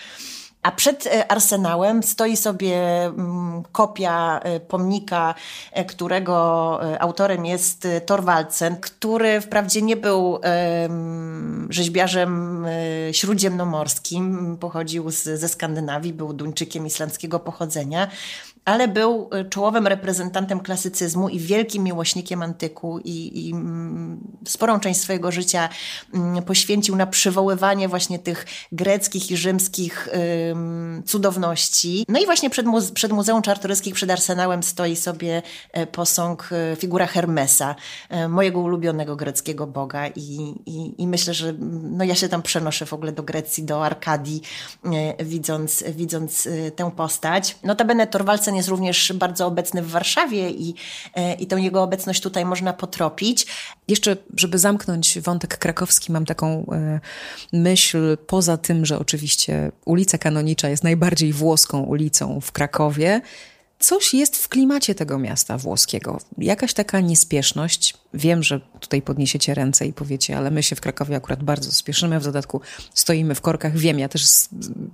A 0.62 0.73
przed 0.73 1.06
e, 1.06 1.32
arsenałem 1.32 2.03
stoi 2.03 2.37
sobie 2.37 3.05
mm, 3.05 3.62
kopia 3.73 4.41
e, 4.43 4.61
pomnika, 4.61 5.35
e, 5.73 5.85
którego 5.85 6.81
autorem 7.00 7.46
jest 7.46 7.89
Thorwaldsen, 8.06 8.77
który 8.77 9.41
wprawdzie 9.41 9.82
nie 9.82 9.96
był 9.96 10.39
rzeźbiarzem 11.69 12.67
śródziemnomorskim, 13.13 14.56
pochodził 14.60 15.10
z, 15.10 15.22
ze 15.22 15.48
Skandynawii, 15.48 16.13
był 16.13 16.32
Duńczykiem 16.32 16.87
islandzkiego 16.87 17.39
pochodzenia, 17.39 18.08
ale 18.65 18.89
był 18.89 19.31
y, 19.35 19.45
czołowym 19.45 19.87
reprezentantem 19.87 20.61
klasycyzmu 20.61 21.29
i 21.29 21.39
wielkim 21.39 21.85
miłośnikiem 21.85 22.43
antyku 22.43 22.99
i, 23.05 23.49
i 23.49 23.53
mm, 23.53 24.21
sporą 24.49 24.81
część 24.81 25.01
swojego 25.01 25.33
życia 25.33 25.69
mm, 26.15 26.43
poświęcił 26.43 26.97
na 26.97 27.07
przywoływanie 27.07 27.89
właśnie 27.89 28.19
tych 28.19 28.47
greckich 28.73 29.31
i 29.31 29.37
rzymskich 29.37 30.09
cudowności. 31.07 32.05
No 32.09 32.21
i 32.21 32.25
właśnie 32.25 32.51
przed, 32.51 32.67
muze 32.67 32.93
przed 32.93 33.13
Muzeum 33.13 33.43
Czartoryskich, 33.43 33.95
przed 33.95 34.11
Arsenałem 34.11 34.63
stoi 34.63 34.97
sobie 34.97 35.43
e, 35.73 35.87
posąg, 35.87 36.51
e, 36.53 36.77
figura 36.77 37.07
Hermesa, 37.07 37.75
e, 38.09 38.29
mojego 38.29 38.61
ulubionego 38.61 39.17
greckiego 39.17 39.67
boga 39.67 40.09
i, 40.09 40.55
i, 40.67 41.03
i 41.03 41.07
myślę, 41.07 41.35
że 41.35 41.49
mm, 41.49 41.97
no 41.97 42.05
ja 42.05 42.15
się 42.15 42.29
tam 42.29 42.43
przenoszę 42.43 42.87
w 42.87 42.93
ogóle 42.93 43.13
do 43.13 43.23
Grecji, 43.23 43.65
do 43.65 43.85
Arkadii, 43.85 44.43
widząc, 45.21 45.85
widząc 45.93 46.49
tę 46.77 46.91
postać. 46.97 47.57
Notabene 47.65 48.07
Torwalce 48.07 48.52
jest 48.56 48.69
również 48.69 49.13
bardzo 49.13 49.47
obecny 49.47 49.82
w 49.82 49.91
Warszawie 49.91 50.51
i, 50.51 50.75
e, 51.15 51.35
i 51.35 51.47
tą 51.47 51.56
jego 51.56 51.82
obecność 51.82 52.23
tutaj 52.23 52.44
można 52.44 52.73
potropić. 52.73 53.47
Jeszcze, 53.89 54.17
żeby 54.37 54.59
zamknąć 54.59 55.21
wątek 55.21 55.59
krakowski, 55.59 56.13
mam 56.13 56.27
taką 56.27 56.67
e, 56.73 57.01
myśl, 57.53 58.17
poza 58.27 58.56
tym, 58.56 58.87
że 58.87 58.99
oczywiście 58.99 59.73
ulica 59.85 60.19
Kanonicza 60.19 60.69
jest 60.69 60.85
najbardziej 60.85 61.32
włoską 61.32 61.82
ulicą 61.82 62.41
w 62.41 62.53
Krakowie, 62.53 63.21
coś 63.82 64.15
jest 64.15 64.36
w 64.36 64.48
klimacie 64.48 64.94
tego 64.94 65.19
miasta 65.19 65.58
włoskiego. 65.58 66.19
Jakaś 66.39 66.74
taka 66.74 67.01
niespieszność. 67.01 67.94
Wiem, 68.15 68.43
że 68.43 68.60
tutaj 68.81 69.03
podniesiecie 69.03 69.55
ręce 69.55 69.86
i 69.86 69.93
powiecie, 69.93 70.36
ale 70.36 70.51
my 70.51 70.62
się 70.62 70.77
w 70.77 70.81
Krakowie 70.81 71.17
akurat 71.17 71.43
bardzo 71.43 71.72
spieszymy. 71.72 72.20
W 72.20 72.24
dodatku 72.24 72.60
stoimy 72.94 73.34
w 73.34 73.41
korkach. 73.41 73.77
Wiem, 73.77 73.98
ja 73.98 74.08
też 74.08 74.24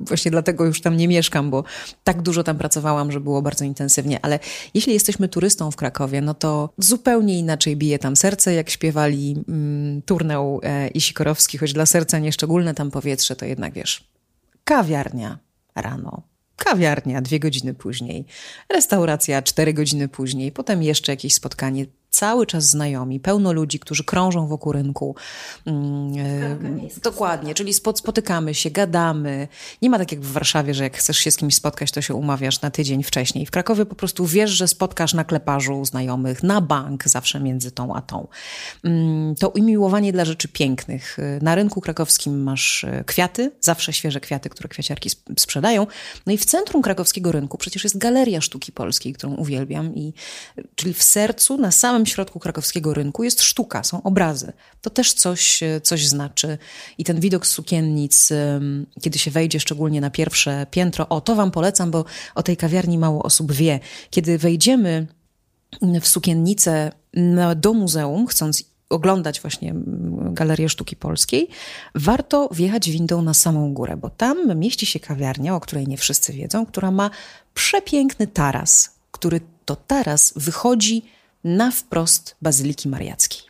właśnie 0.00 0.30
dlatego 0.30 0.64
już 0.64 0.80
tam 0.80 0.96
nie 0.96 1.08
mieszkam, 1.08 1.50
bo 1.50 1.64
tak 2.04 2.22
dużo 2.22 2.44
tam 2.44 2.58
pracowałam, 2.58 3.12
że 3.12 3.20
było 3.20 3.42
bardzo 3.42 3.64
intensywnie. 3.64 4.18
Ale 4.22 4.38
jeśli 4.74 4.92
jesteśmy 4.92 5.28
turystą 5.28 5.70
w 5.70 5.76
Krakowie, 5.76 6.20
no 6.20 6.34
to 6.34 6.70
zupełnie 6.78 7.38
inaczej 7.38 7.76
bije 7.76 7.98
tam 7.98 8.16
serce, 8.16 8.54
jak 8.54 8.70
śpiewali 8.70 9.44
mm, 9.48 10.02
Turnał 10.02 10.60
e, 10.62 10.88
i 10.88 11.00
Sikorowski, 11.00 11.58
choć 11.58 11.72
dla 11.72 11.86
serca 11.86 12.18
nieszczególne 12.18 12.74
tam 12.74 12.90
powietrze, 12.90 13.36
to 13.36 13.44
jednak 13.44 13.72
wiesz, 13.72 14.04
kawiarnia 14.64 15.38
rano, 15.74 16.22
kawiarnia 16.58 17.22
dwie 17.22 17.40
godziny 17.40 17.74
później, 17.74 18.24
restauracja 18.68 19.42
cztery 19.42 19.74
godziny 19.74 20.08
później, 20.08 20.52
potem 20.52 20.82
jeszcze 20.82 21.12
jakieś 21.12 21.34
spotkanie 21.34 21.86
cały 22.10 22.46
czas 22.46 22.70
znajomi, 22.70 23.20
pełno 23.20 23.52
ludzi, 23.52 23.78
którzy 23.78 24.04
krążą 24.04 24.46
wokół 24.46 24.72
rynku. 24.72 25.14
Mm, 25.66 26.12
e, 26.18 27.00
dokładnie, 27.02 27.54
czyli 27.54 27.74
spotykamy 27.74 28.54
się, 28.54 28.70
gadamy. 28.70 29.48
Nie 29.82 29.90
ma 29.90 29.98
tak 29.98 30.12
jak 30.12 30.20
w 30.20 30.32
Warszawie, 30.32 30.74
że 30.74 30.84
jak 30.84 30.96
chcesz 30.96 31.18
się 31.18 31.30
z 31.30 31.36
kimś 31.36 31.54
spotkać, 31.54 31.92
to 31.92 32.00
się 32.00 32.14
umawiasz 32.14 32.60
na 32.60 32.70
tydzień 32.70 33.02
wcześniej. 33.02 33.46
W 33.46 33.50
Krakowie 33.50 33.86
po 33.86 33.94
prostu 33.94 34.26
wiesz, 34.26 34.50
że 34.50 34.68
spotkasz 34.68 35.14
na 35.14 35.24
kleparzu 35.24 35.84
znajomych, 35.84 36.42
na 36.42 36.60
bank 36.60 37.04
zawsze 37.04 37.40
między 37.40 37.70
tą 37.70 37.94
a 37.94 38.00
tą. 38.00 38.28
Mm, 38.84 39.34
to 39.34 39.48
umiłowanie 39.48 40.12
dla 40.12 40.24
rzeczy 40.24 40.48
pięknych. 40.48 41.16
Na 41.42 41.54
rynku 41.54 41.80
krakowskim 41.80 42.42
masz 42.42 42.84
e, 42.84 43.04
kwiaty, 43.04 43.50
zawsze 43.60 43.92
świeże 43.92 44.20
kwiaty, 44.20 44.48
które 44.48 44.68
kwiaciarki 44.68 45.10
sprzedają. 45.38 45.86
No 46.26 46.32
i 46.32 46.38
w 46.38 46.44
centrum 46.44 46.82
krakowskiego 46.82 47.32
rynku 47.32 47.58
przecież 47.58 47.84
jest 47.84 47.98
Galeria 47.98 48.40
Sztuki 48.40 48.72
Polskiej, 48.72 49.12
którą 49.12 49.34
uwielbiam. 49.34 49.94
I, 49.94 50.12
czyli 50.74 50.94
w 50.94 51.02
sercu, 51.02 51.58
na 51.58 51.70
samym 51.70 51.97
środku 52.06 52.38
krakowskiego 52.38 52.94
rynku 52.94 53.24
jest 53.24 53.42
sztuka, 53.42 53.82
są 53.82 54.02
obrazy. 54.02 54.52
To 54.82 54.90
też 54.90 55.12
coś, 55.12 55.62
e, 55.62 55.80
coś 55.80 56.06
znaczy. 56.06 56.58
I 56.98 57.04
ten 57.04 57.20
widok 57.20 57.46
z 57.46 57.50
sukiennic, 57.50 58.32
kiedy 59.02 59.18
się 59.18 59.30
wejdzie 59.30 59.60
szczególnie 59.60 60.00
na 60.00 60.10
pierwsze 60.10 60.66
piętro, 60.70 61.08
o 61.08 61.20
to 61.20 61.34
wam 61.34 61.50
polecam, 61.50 61.90
bo 61.90 62.04
o 62.34 62.42
tej 62.42 62.56
kawiarni 62.56 62.98
mało 62.98 63.22
osób 63.22 63.52
wie. 63.52 63.80
Kiedy 64.10 64.38
wejdziemy 64.38 65.06
w 66.00 66.08
sukiennicę 66.08 66.92
do 67.56 67.72
muzeum, 67.72 68.26
chcąc 68.26 68.64
oglądać 68.90 69.40
właśnie 69.40 69.74
Galerię 70.32 70.68
Sztuki 70.68 70.96
Polskiej, 70.96 71.48
warto 71.94 72.48
wjechać 72.52 72.90
windą 72.90 73.22
na 73.22 73.34
samą 73.34 73.74
górę, 73.74 73.96
bo 73.96 74.10
tam 74.10 74.58
mieści 74.58 74.86
się 74.86 75.00
kawiarnia, 75.00 75.54
o 75.54 75.60
której 75.60 75.88
nie 75.88 75.96
wszyscy 75.96 76.32
wiedzą, 76.32 76.66
która 76.66 76.90
ma 76.90 77.10
przepiękny 77.54 78.26
taras, 78.26 78.90
który 79.10 79.40
to 79.64 79.76
taras 79.76 80.32
wychodzi 80.36 81.02
na 81.44 81.70
wprost 81.70 82.36
Bazyliki 82.42 82.88
Mariackiej. 82.88 83.42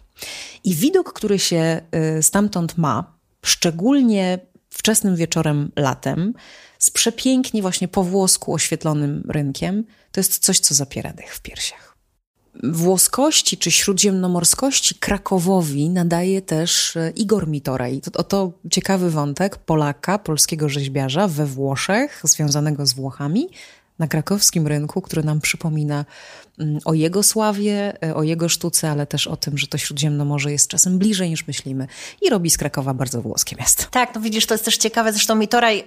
I 0.64 0.75
widok, 0.75 1.12
który 1.12 1.38
się 1.38 1.80
y, 2.18 2.23
stamtąd 2.23 2.78
ma, 2.78 3.18
szczególnie 3.42 4.38
wczesnym 4.71 5.16
wieczorem 5.16 5.73
latem, 5.76 6.35
z 6.78 6.90
przepięknie 6.90 7.62
właśnie 7.62 7.88
po 7.88 8.04
włosku 8.04 8.54
oświetlonym 8.54 9.25
rynkiem, 9.28 9.85
to 10.12 10.21
jest 10.21 10.38
coś, 10.38 10.61
co 10.61 10.75
zapiera 10.75 11.12
dech 11.12 11.35
w 11.35 11.40
piersiach. 11.40 11.88
Włoskości 12.62 13.57
czy 13.57 13.71
śródziemnomorskości 13.71 14.95
Krakowowi 14.95 15.90
nadaje 15.90 16.42
też 16.42 16.97
y, 16.97 17.12
Igor 17.16 17.49
Mitorej. 17.49 18.00
To, 18.00 18.23
to 18.23 18.52
ciekawy 18.71 19.11
wątek 19.11 19.57
Polaka, 19.57 20.18
polskiego 20.18 20.68
rzeźbiarza 20.68 21.28
we 21.28 21.47
Włoszech, 21.47 22.21
związanego 22.25 22.87
z 22.87 22.92
Włochami, 22.92 23.49
na 23.99 24.09
krakowskim 24.09 24.67
rynku, 24.67 25.02
który 25.02 25.23
nam 25.23 25.40
przypomina 25.40 26.05
mm, 26.59 26.78
o 26.85 26.95
jego 26.95 27.23
sławie, 27.23 28.02
e, 28.05 28.14
o 28.14 28.23
jego 28.23 28.49
sztuce, 28.49 28.90
ale 28.90 29.07
też 29.07 29.26
o 29.26 29.37
tym, 29.37 29.59
że 29.59 29.67
to 29.67 29.78
Śródziemnomorze 29.78 30.52
jest 30.52 30.69
czasem 30.69 30.99
bliżej 30.99 31.31
niż 31.31 31.47
myślimy 31.47 31.87
i 32.23 32.31
robi 32.31 32.50
z 32.50 32.59
Krakowa 32.59 32.95
bardzo 32.95 33.23
włoskie 33.23 33.57
miasto. 33.57 33.85
Tak, 33.90 34.14
no 34.14 34.21
widzisz, 34.21 34.47
to 34.47 34.55
jest 34.55 34.64
też 34.64 34.76
ciekawe. 34.76 35.12
Zresztą 35.12 35.35
Mitoraj 35.35 35.85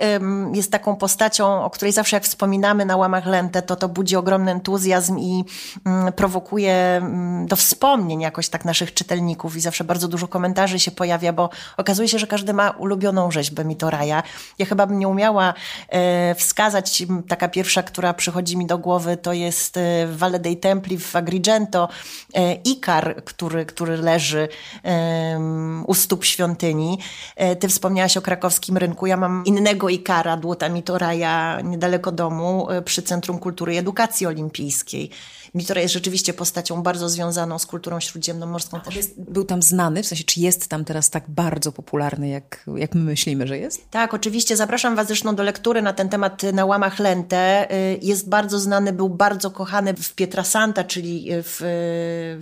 jest 0.53 0.71
taką 0.71 0.95
postacią, 0.95 1.63
o 1.63 1.69
której 1.69 1.91
zawsze 1.91 2.15
jak 2.15 2.23
wspominamy 2.23 2.85
na 2.85 2.97
łamach 2.97 3.25
Lentę, 3.25 3.61
to 3.61 3.75
to 3.75 3.89
budzi 3.89 4.15
ogromny 4.15 4.51
entuzjazm 4.51 5.19
i 5.19 5.43
ym, 5.87 6.13
prowokuje 6.13 7.01
ym, 7.03 7.47
do 7.47 7.55
wspomnień 7.55 8.21
jakoś 8.21 8.49
tak 8.49 8.65
naszych 8.65 8.93
czytelników 8.93 9.55
i 9.55 9.61
zawsze 9.61 9.83
bardzo 9.83 10.07
dużo 10.07 10.27
komentarzy 10.27 10.79
się 10.79 10.91
pojawia, 10.91 11.33
bo 11.33 11.49
okazuje 11.77 12.07
się, 12.07 12.19
że 12.19 12.27
każdy 12.27 12.53
ma 12.53 12.69
ulubioną 12.69 13.31
rzeźbę 13.31 13.65
Mitoraja. 13.65 14.23
Ja 14.59 14.65
chyba 14.65 14.87
bym 14.87 14.99
nie 14.99 15.07
umiała 15.07 15.53
e, 15.89 16.35
wskazać 16.35 17.03
taka 17.27 17.47
pierwsza, 17.47 17.83
która 17.83 18.00
która 18.01 18.13
przychodzi 18.13 18.57
mi 18.57 18.65
do 18.65 18.77
głowy, 18.77 19.17
to 19.17 19.33
jest 19.33 19.77
e, 19.77 20.07
Valle 20.07 20.39
dei 20.39 20.57
Templi 20.57 20.97
w 20.97 21.15
Agrigento, 21.15 21.89
e, 22.33 22.53
Ikar, 22.53 23.23
który, 23.23 23.65
który 23.65 23.97
leży 23.97 24.47
u 25.87 25.93
stóp 25.93 26.25
świątyni. 26.25 26.97
E, 27.35 27.55
ty 27.55 27.67
wspomniałaś 27.67 28.17
o 28.17 28.21
krakowskim 28.21 28.77
rynku. 28.77 29.05
Ja 29.05 29.17
mam 29.17 29.43
innego 29.45 29.89
Ikara, 29.89 30.37
Dłuta 30.37 30.69
Mitoraja, 30.69 31.61
niedaleko 31.61 32.11
domu, 32.11 32.67
przy 32.85 33.01
Centrum 33.01 33.39
Kultury 33.39 33.73
i 33.73 33.77
Edukacji 33.77 34.27
Olimpijskiej. 34.27 35.09
Mitora 35.53 35.81
jest 35.81 35.93
rzeczywiście 35.93 36.33
postacią 36.33 36.83
bardzo 36.83 37.09
związaną 37.09 37.59
z 37.59 37.65
kulturą 37.65 37.99
śródziemnomorską. 37.99 38.79
A 38.85 38.93
jest, 38.93 39.21
był 39.21 39.43
tam 39.43 39.61
znany, 39.61 40.03
w 40.03 40.07
sensie 40.07 40.23
czy 40.23 40.39
jest 40.39 40.67
tam 40.67 40.85
teraz 40.85 41.09
tak 41.09 41.23
bardzo 41.27 41.71
popularny, 41.71 42.29
jak, 42.29 42.65
jak 42.75 42.95
my 42.95 43.01
myślimy, 43.01 43.47
że 43.47 43.57
jest? 43.57 43.89
Tak, 43.89 44.13
oczywiście. 44.13 44.55
Zapraszam 44.55 44.95
Was 44.95 45.07
zresztą 45.07 45.35
do 45.35 45.43
lektury 45.43 45.81
na 45.81 45.93
ten 45.93 46.09
temat 46.09 46.43
na 46.43 46.65
łamach 46.65 46.99
Lente. 46.99 47.67
Y, 47.71 47.99
jest 48.01 48.29
bardzo 48.29 48.59
znany, 48.59 48.93
był 48.93 49.09
bardzo 49.09 49.51
kochany 49.51 49.93
w 49.93 50.15
Pietrasanta, 50.15 50.83
czyli 50.83 51.27
w, 51.29 51.57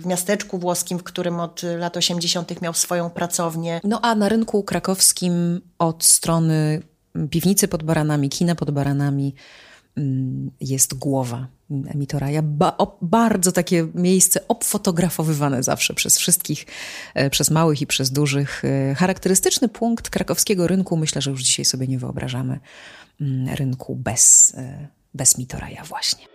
w 0.00 0.06
miasteczku 0.06 0.58
włoskim, 0.58 0.98
w 0.98 1.02
którym 1.02 1.40
od 1.40 1.62
lat 1.62 1.96
80. 1.96 2.62
miał 2.62 2.74
swoją 2.74 3.10
pracownię. 3.10 3.80
No 3.84 4.00
a 4.02 4.14
na 4.14 4.28
rynku 4.28 4.62
krakowskim 4.62 5.60
od 5.78 6.04
strony 6.04 6.82
piwnicy 7.30 7.68
pod 7.68 7.82
baranami, 7.82 8.28
kina 8.28 8.54
pod 8.54 8.70
baranami, 8.70 9.34
jest 10.60 10.94
głowa 10.94 11.46
Emitora. 11.70 12.28
Ba 12.42 12.76
bardzo 13.02 13.52
takie 13.52 13.88
miejsce 13.94 14.48
obfotografowywane 14.48 15.62
zawsze 15.62 15.94
przez 15.94 16.18
wszystkich, 16.18 16.66
e, 17.14 17.30
przez 17.30 17.50
małych 17.50 17.82
i 17.82 17.86
przez 17.86 18.10
dużych. 18.10 18.62
E, 18.64 18.94
charakterystyczny 18.94 19.68
punkt 19.68 20.10
krakowskiego 20.10 20.66
rynku, 20.66 20.96
myślę, 20.96 21.22
że 21.22 21.30
już 21.30 21.42
dzisiaj 21.42 21.64
sobie 21.64 21.86
nie 21.86 21.98
wyobrażamy 21.98 22.60
mm, 23.20 23.54
rynku 23.54 23.96
bez, 23.96 24.54
e, 24.56 24.88
bez 25.14 25.38
Mitoraja 25.38 25.84
właśnie 25.84 26.26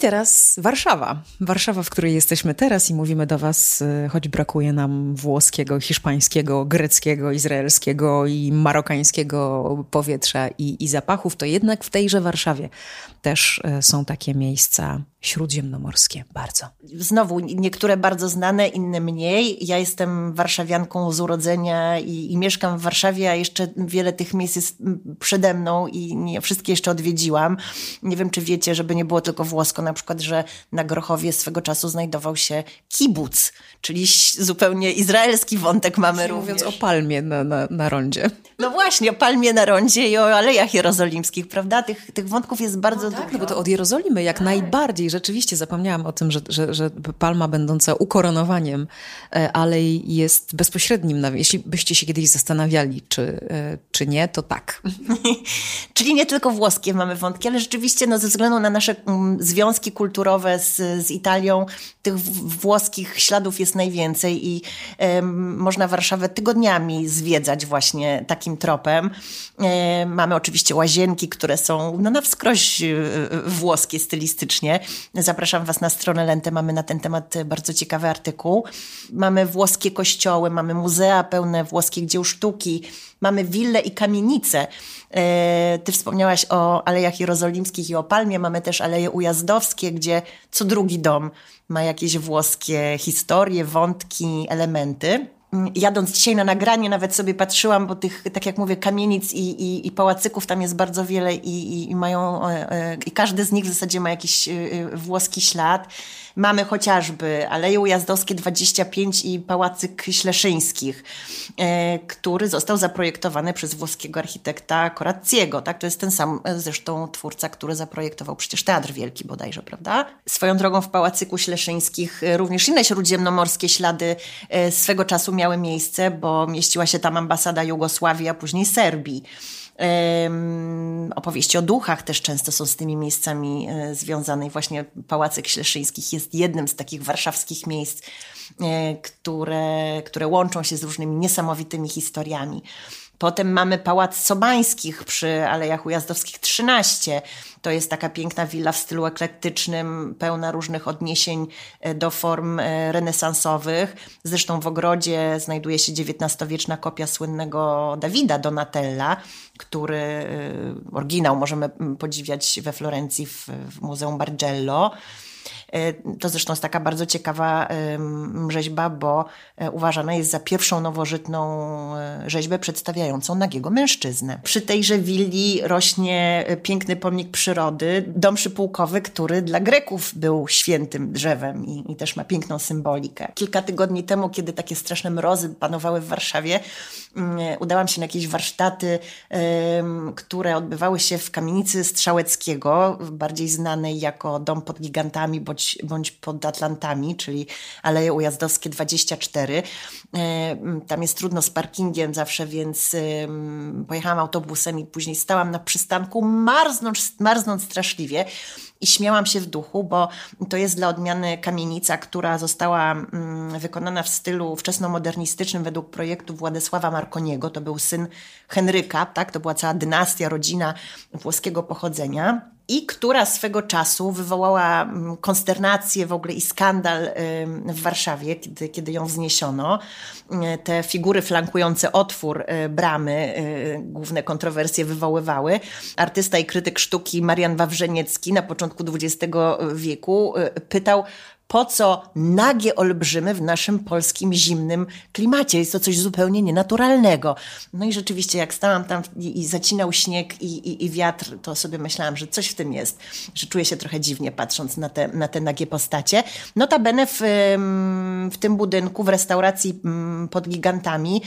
teraz 0.00 0.56
Warszawa. 0.62 1.22
Warszawa, 1.40 1.82
w 1.82 1.90
której 1.90 2.14
jesteśmy 2.14 2.54
teraz 2.54 2.90
i 2.90 2.94
mówimy 2.94 3.26
do 3.26 3.38
Was, 3.38 3.80
y, 3.80 4.08
choć 4.08 4.28
brakuje 4.28 4.72
nam 4.72 5.14
włoskiego, 5.16 5.80
hiszpańskiego, 5.80 6.64
greckiego, 6.64 7.32
izraelskiego 7.32 8.26
i 8.26 8.52
marokańskiego 8.52 9.84
powietrza 9.90 10.48
i, 10.48 10.84
i 10.84 10.88
zapachów, 10.88 11.36
to 11.36 11.46
jednak 11.46 11.84
w 11.84 11.90
tejże 11.90 12.20
Warszawie 12.20 12.68
też 13.22 13.62
y, 13.78 13.82
są 13.82 14.04
takie 14.04 14.34
miejsca 14.34 15.00
śródziemnomorskie. 15.20 16.24
Bardzo. 16.32 16.66
Znowu, 16.82 17.40
niektóre 17.40 17.96
bardzo 17.96 18.28
znane, 18.28 18.68
inne 18.68 19.00
mniej. 19.00 19.66
Ja 19.66 19.78
jestem 19.78 20.34
warszawianką 20.34 21.12
z 21.12 21.20
urodzenia 21.20 21.98
i, 21.98 22.32
i, 22.32 22.36
mieszkam 22.36 22.78
w 22.78 22.82
Warszawie, 22.82 23.30
a 23.30 23.34
jeszcze 23.34 23.68
wiele 23.76 24.12
tych 24.12 24.34
miejsc 24.34 24.56
jest 24.56 24.76
przede 25.18 25.54
mną 25.54 25.86
i 25.86 26.16
nie 26.16 26.40
wszystkie 26.40 26.72
jeszcze 26.72 26.90
odwiedziłam. 26.90 27.56
Nie 28.02 28.16
wiem, 28.16 28.30
czy 28.30 28.40
wiecie, 28.40 28.74
żeby 28.74 28.94
nie 28.94 29.04
było 29.04 29.20
tylko 29.20 29.44
włosko, 29.44 29.82
na 29.82 29.92
przykład, 29.92 30.20
że 30.20 30.44
na 30.72 30.84
Grochowie 30.84 31.32
swego 31.32 31.62
czasu 31.62 31.88
znajdował 31.88 32.36
się 32.36 32.64
kibuc, 32.88 33.52
czyli 33.80 34.06
zupełnie 34.38 34.92
izraelski 34.92 35.58
wątek 35.58 35.98
mamy 35.98 36.28
również. 36.28 36.54
Mówiąc 36.54 36.74
o 36.76 36.78
palmie 36.80 37.22
na, 37.22 37.44
na, 37.44 37.68
na 37.70 37.88
rondzie. 37.88 38.30
No 38.58 38.70
właśnie, 38.70 39.10
o 39.10 39.14
palmie 39.14 39.52
na 39.52 39.64
rondzie 39.64 40.08
i 40.08 40.18
o 40.18 40.36
alejach 40.36 40.74
jerozolimskich, 40.74 41.48
prawda? 41.48 41.82
Tych, 41.82 42.10
tych 42.10 42.28
wątków 42.28 42.60
jest 42.60 42.78
bardzo 42.78 43.10
no 43.10 43.16
tak, 43.16 43.26
dużo. 43.26 43.38
No 43.38 43.38
bo 43.38 43.46
to 43.46 43.58
od 43.58 43.68
Jerozolimy 43.68 44.22
jak 44.22 44.38
tak. 44.38 44.44
Rzeczywiście 45.10 45.56
zapomniałam 45.56 46.06
o 46.06 46.12
tym, 46.12 46.30
że, 46.30 46.40
że, 46.48 46.74
że 46.74 46.90
palma 47.18 47.48
będąca 47.48 47.94
ukoronowaniem 47.94 48.86
e, 49.32 49.52
alej 49.52 50.14
jest 50.14 50.56
bezpośrednim. 50.56 51.36
Jeśli 51.36 51.58
byście 51.58 51.94
się 51.94 52.06
kiedyś 52.06 52.28
zastanawiali, 52.28 53.02
czy, 53.08 53.22
e, 53.50 53.78
czy 53.90 54.06
nie, 54.06 54.28
to 54.28 54.42
tak. 54.42 54.82
Czyli 55.94 56.14
nie 56.14 56.26
tylko 56.26 56.50
włoskie 56.50 56.94
mamy 56.94 57.16
wątki, 57.16 57.48
ale 57.48 57.60
rzeczywiście 57.60 58.06
no, 58.06 58.18
ze 58.18 58.28
względu 58.28 58.60
na 58.60 58.70
nasze 58.70 58.96
mm, 59.06 59.42
związki 59.42 59.92
kulturowe 59.92 60.58
z, 60.58 60.76
z 61.06 61.10
Italią, 61.10 61.66
tych 62.02 62.18
włoskich 62.18 63.20
śladów 63.20 63.60
jest 63.60 63.74
najwięcej 63.74 64.48
i 64.48 64.62
można 65.56 65.88
Warszawę 65.88 66.28
tygodniami 66.28 67.08
zwiedzać 67.08 67.66
właśnie 67.66 68.24
takim 68.26 68.56
tropem. 68.56 69.10
E, 69.58 70.06
mamy 70.06 70.34
oczywiście 70.34 70.74
łazienki, 70.74 71.28
które 71.28 71.56
są 71.56 71.98
no, 72.00 72.10
na 72.10 72.20
wskroś 72.20 72.82
włoskie 73.46 73.98
stylistycznie. 73.98 74.80
Zapraszam 75.14 75.64
Was 75.64 75.80
na 75.80 75.90
stronę 75.90 76.24
Lente, 76.24 76.50
mamy 76.50 76.72
na 76.72 76.82
ten 76.82 77.00
temat 77.00 77.34
bardzo 77.44 77.74
ciekawy 77.74 78.08
artykuł. 78.08 78.64
Mamy 79.12 79.46
włoskie 79.46 79.90
kościoły, 79.90 80.50
mamy 80.50 80.74
muzea 80.74 81.24
pełne 81.24 81.64
włoskich 81.64 82.06
dzieł 82.06 82.24
sztuki, 82.24 82.82
mamy 83.20 83.44
wille 83.44 83.80
i 83.80 83.90
kamienice. 83.90 84.66
E, 85.10 85.78
ty 85.84 85.92
wspomniałaś 85.92 86.46
o 86.48 86.88
Alejach 86.88 87.20
Jerozolimskich 87.20 87.90
i 87.90 87.94
o 87.94 88.02
Palmie, 88.02 88.38
mamy 88.38 88.60
też 88.60 88.80
Aleje 88.80 89.10
Ujazdowskie, 89.10 89.92
gdzie 89.92 90.22
co 90.50 90.64
drugi 90.64 90.98
dom 90.98 91.30
ma 91.68 91.82
jakieś 91.82 92.18
włoskie 92.18 92.96
historie, 92.98 93.64
wątki, 93.64 94.46
elementy. 94.48 95.26
Jadąc 95.74 96.12
dzisiaj 96.12 96.36
na 96.36 96.44
nagranie, 96.44 96.88
nawet 96.88 97.14
sobie 97.14 97.34
patrzyłam, 97.34 97.86
bo 97.86 97.96
tych, 97.96 98.24
tak 98.32 98.46
jak 98.46 98.58
mówię, 98.58 98.76
kamienic 98.76 99.32
i, 99.32 99.38
i, 99.38 99.86
i 99.86 99.90
pałacyków 99.90 100.46
tam 100.46 100.62
jest 100.62 100.76
bardzo 100.76 101.04
wiele 101.04 101.34
i, 101.34 101.72
i, 101.72 101.90
i 101.90 101.96
mają, 101.96 102.48
e, 102.48 102.72
e, 102.72 102.96
i 103.06 103.10
każdy 103.10 103.44
z 103.44 103.52
nich 103.52 103.64
w 103.64 103.68
zasadzie 103.68 104.00
ma 104.00 104.10
jakiś 104.10 104.48
włoski 104.94 105.40
ślad. 105.40 105.88
Mamy 106.40 106.64
chociażby 106.64 107.48
Aleje 107.48 107.80
Ujazdowskie 107.80 108.34
25 108.34 109.24
i 109.24 109.38
Pałacyk 109.38 110.04
Śleszyńskich, 110.10 111.04
e, 111.58 111.98
który 111.98 112.48
został 112.48 112.76
zaprojektowany 112.76 113.52
przez 113.52 113.74
włoskiego 113.74 114.20
architekta 114.20 114.90
Corazziego. 114.90 115.62
Tak? 115.62 115.78
To 115.78 115.86
jest 115.86 116.00
ten 116.00 116.10
sam 116.10 116.40
e, 116.44 116.60
zresztą 116.60 117.08
twórca, 117.08 117.48
który 117.48 117.74
zaprojektował 117.74 118.36
przecież 118.36 118.64
Teatr 118.64 118.92
Wielki 118.92 119.24
bodajże, 119.24 119.62
prawda? 119.62 120.06
Swoją 120.28 120.56
drogą 120.56 120.80
w 120.80 120.88
Pałacyku 120.88 121.38
Śleszyńskich 121.38 122.22
e, 122.22 122.36
również 122.36 122.68
inne 122.68 122.84
śródziemnomorskie 122.84 123.68
ślady 123.68 124.16
swego 124.70 125.04
czasu 125.04 125.32
miały 125.32 125.56
miejsce, 125.56 126.10
bo 126.10 126.46
mieściła 126.46 126.86
się 126.86 126.98
tam 126.98 127.16
ambasada 127.16 127.62
Jugosławii, 127.62 128.28
a 128.28 128.34
później 128.34 128.66
Serbii. 128.66 129.22
Opowieści 131.16 131.58
o 131.58 131.62
duchach 131.62 132.02
też 132.02 132.22
często 132.22 132.52
są 132.52 132.66
z 132.66 132.76
tymi 132.76 132.96
miejscami 132.96 133.68
e, 133.70 133.94
związane 133.94 134.50
właśnie 134.50 134.84
Pałacyk 135.08 135.48
Śleszyńskich 135.48 136.12
jest 136.12 136.34
jednym 136.34 136.68
z 136.68 136.76
takich 136.76 137.02
warszawskich 137.02 137.66
miejsc, 137.66 138.02
e, 138.60 138.94
które, 138.94 140.02
które 140.02 140.26
łączą 140.26 140.62
się 140.62 140.76
z 140.76 140.82
różnymi 140.82 141.16
niesamowitymi 141.16 141.88
historiami. 141.88 142.62
Potem 143.20 143.52
mamy 143.52 143.78
Pałac 143.78 144.16
Sobańskich 144.16 145.04
przy 145.04 145.48
Alejach 145.48 145.86
Ujazdowskich 145.86 146.38
13. 146.38 147.22
To 147.62 147.70
jest 147.70 147.90
taka 147.90 148.08
piękna 148.08 148.46
willa 148.46 148.72
w 148.72 148.76
stylu 148.76 149.06
eklektycznym, 149.06 150.14
pełna 150.18 150.52
różnych 150.52 150.88
odniesień 150.88 151.46
e, 151.80 151.94
do 151.94 152.10
form 152.10 152.60
e, 152.60 152.92
renesansowych. 152.92 153.96
Zresztą 154.24 154.60
w 154.60 154.66
ogrodzie 154.66 155.40
znajduje 155.40 155.78
się 155.78 155.92
XIX-wieczna 155.92 156.76
kopia 156.76 157.06
słynnego 157.06 157.96
Dawida 158.00 158.38
Donatella, 158.38 159.16
który 159.58 159.98
e, 159.98 160.26
oryginał 160.92 161.36
możemy 161.36 161.70
podziwiać 161.98 162.60
we 162.62 162.72
Florencji 162.72 163.26
w, 163.26 163.46
w 163.48 163.80
Muzeum 163.80 164.18
Bargello. 164.18 164.90
E, 165.72 165.92
to 165.92 166.28
zresztą 166.28 166.52
jest 166.52 166.62
taka 166.62 166.80
bardzo 166.80 167.06
ciekawa 167.06 167.68
rzeźba, 168.48 168.90
bo 168.90 169.24
e, 169.56 169.70
uważana 169.70 170.14
jest 170.14 170.30
za 170.30 170.40
pierwszą 170.40 170.80
nowożytną 170.80 171.60
e, 171.96 172.22
rzeźbę 172.26 172.58
przedstawiającą 172.58 173.34
nagiego 173.34 173.70
mężczyznę. 173.70 174.40
Przy 174.42 174.60
tejże 174.60 174.98
willi 174.98 175.60
rośnie 175.62 176.44
piękny 176.62 176.96
pomnik 176.96 177.30
przyrody, 177.30 178.04
dom 178.16 178.34
przypułkowy, 178.34 179.00
który 179.00 179.42
dla 179.42 179.60
Greków 179.60 180.12
był 180.14 180.48
świętym 180.48 181.12
drzewem 181.12 181.66
i, 181.66 181.92
i 181.92 181.96
też 181.96 182.16
ma 182.16 182.24
piękną 182.24 182.58
symbolikę. 182.58 183.32
Kilka 183.34 183.62
tygodni 183.62 184.04
temu, 184.04 184.28
kiedy 184.28 184.52
takie 184.52 184.76
straszne 184.76 185.10
mrozy 185.10 185.48
panowały 185.48 186.00
w 186.00 186.06
Warszawie, 186.06 186.60
mm, 187.16 187.38
udałam 187.60 187.88
się 187.88 188.00
na 188.00 188.04
jakieś 188.04 188.28
warsztaty, 188.28 188.98
które 190.14 190.56
odbywały 190.56 191.00
się 191.00 191.18
w 191.18 191.30
kamienicy 191.30 191.84
Strzałeckiego, 191.84 192.98
bardziej 193.12 193.48
znanej 193.48 194.00
jako 194.00 194.38
dom 194.38 194.62
pod 194.62 194.80
gigantami, 194.80 195.40
bądź 195.40 195.59
bądź, 195.60 195.78
bądź 195.84 196.10
pod 196.10 196.44
Atlantami, 196.44 197.16
czyli 197.16 197.46
Aleje 197.82 198.12
Ujazdowskie 198.12 198.70
24. 198.70 199.62
E, 200.16 200.56
tam 200.86 201.02
jest 201.02 201.16
trudno 201.16 201.42
z 201.42 201.50
parkingiem 201.50 202.14
zawsze, 202.14 202.46
więc 202.46 202.96
pojechałam 203.88 204.18
autobusem 204.18 204.78
i 204.78 204.84
później 204.84 205.16
stałam 205.16 205.50
na 205.50 205.58
przystanku, 205.58 206.22
marznąc, 206.22 207.20
marznąc 207.20 207.64
straszliwie 207.64 208.24
i 208.80 208.86
śmiałam 208.86 209.26
się 209.26 209.40
w 209.40 209.46
duchu, 209.46 209.84
bo 209.84 210.08
to 210.48 210.56
jest 210.56 210.76
dla 210.76 210.88
odmiany 210.88 211.38
kamienica, 211.38 211.98
która 211.98 212.38
została 212.38 212.96
wykonana 213.58 214.02
w 214.02 214.08
stylu 214.08 214.56
wczesnomodernistycznym 214.56 215.64
według 215.64 215.90
projektu 215.90 216.34
Władysława 216.34 216.90
Marconiego. 216.90 217.50
To 217.50 217.60
był 217.60 217.78
syn 217.78 218.08
Henryka, 218.48 219.06
tak? 219.06 219.32
to 219.32 219.40
była 219.40 219.54
cała 219.54 219.74
dynastia, 219.74 220.28
rodzina 220.28 220.74
włoskiego 221.14 221.62
pochodzenia 221.62 222.50
i 222.70 222.86
która 222.86 223.26
swego 223.26 223.62
czasu 223.62 224.10
wywołała 224.10 224.82
mm, 224.82 225.16
konsternację 225.16 226.06
w 226.06 226.12
ogóle 226.12 226.34
i 226.34 226.40
skandal 226.40 227.10
w 227.66 227.82
Warszawie, 227.82 228.36
kiedy, 228.36 228.68
kiedy 228.68 228.92
ją 228.92 229.06
wzniesiono. 229.06 229.78
E, 230.30 230.58
te 230.58 230.82
figury 230.82 231.22
flankujące 231.22 231.92
otwór 231.92 232.44
e, 232.46 232.68
bramy 232.68 233.34
e, 233.36 233.78
główne 233.78 234.22
kontrowersje 234.22 234.84
wywoływały. 234.84 235.60
Artysta 235.96 236.38
i 236.38 236.44
krytyk 236.44 236.78
sztuki 236.78 237.22
Marian 237.22 237.56
Wawrzeniecki 237.56 238.32
na 238.32 238.42
początku 238.42 238.84
XX 238.94 239.32
wieku 239.74 240.34
pytał, 240.68 241.04
po 241.50 241.64
co 241.64 242.02
nagie 242.14 242.76
olbrzymy 242.76 243.34
w 243.34 243.42
naszym 243.42 243.78
polskim 243.78 244.32
zimnym 244.32 244.86
klimacie. 245.12 245.58
Jest 245.58 245.72
to 245.72 245.80
coś 245.80 245.98
zupełnie 245.98 246.42
nienaturalnego. 246.42 247.36
No 247.72 247.84
i 247.84 247.92
rzeczywiście, 247.92 248.38
jak 248.38 248.54
stałam 248.54 248.84
tam 248.84 249.02
i, 249.16 249.40
i 249.40 249.46
zacinał 249.46 249.92
śnieg 249.92 250.42
i, 250.42 250.46
i, 250.46 250.84
i, 250.84 250.90
wiatr, 250.90 251.38
to 251.42 251.54
sobie 251.54 251.78
myślałam, 251.78 252.16
że 252.16 252.26
coś 252.26 252.48
w 252.48 252.54
tym 252.54 252.72
jest, 252.72 252.98
że 253.34 253.46
czuję 253.46 253.64
się 253.64 253.76
trochę 253.76 254.00
dziwnie 254.00 254.32
patrząc 254.32 254.76
na 254.76 254.88
te, 254.88 255.08
na 255.08 255.28
te 255.28 255.40
nagie 255.40 255.66
postacie. 255.66 256.22
Notabene 256.56 257.06
w, 257.06 257.20
w 258.32 258.38
tym 258.38 258.56
budynku, 258.56 259.04
w 259.04 259.08
restauracji 259.08 259.80
mm, 259.84 260.28
pod 260.28 260.48
gigantami 260.48 261.22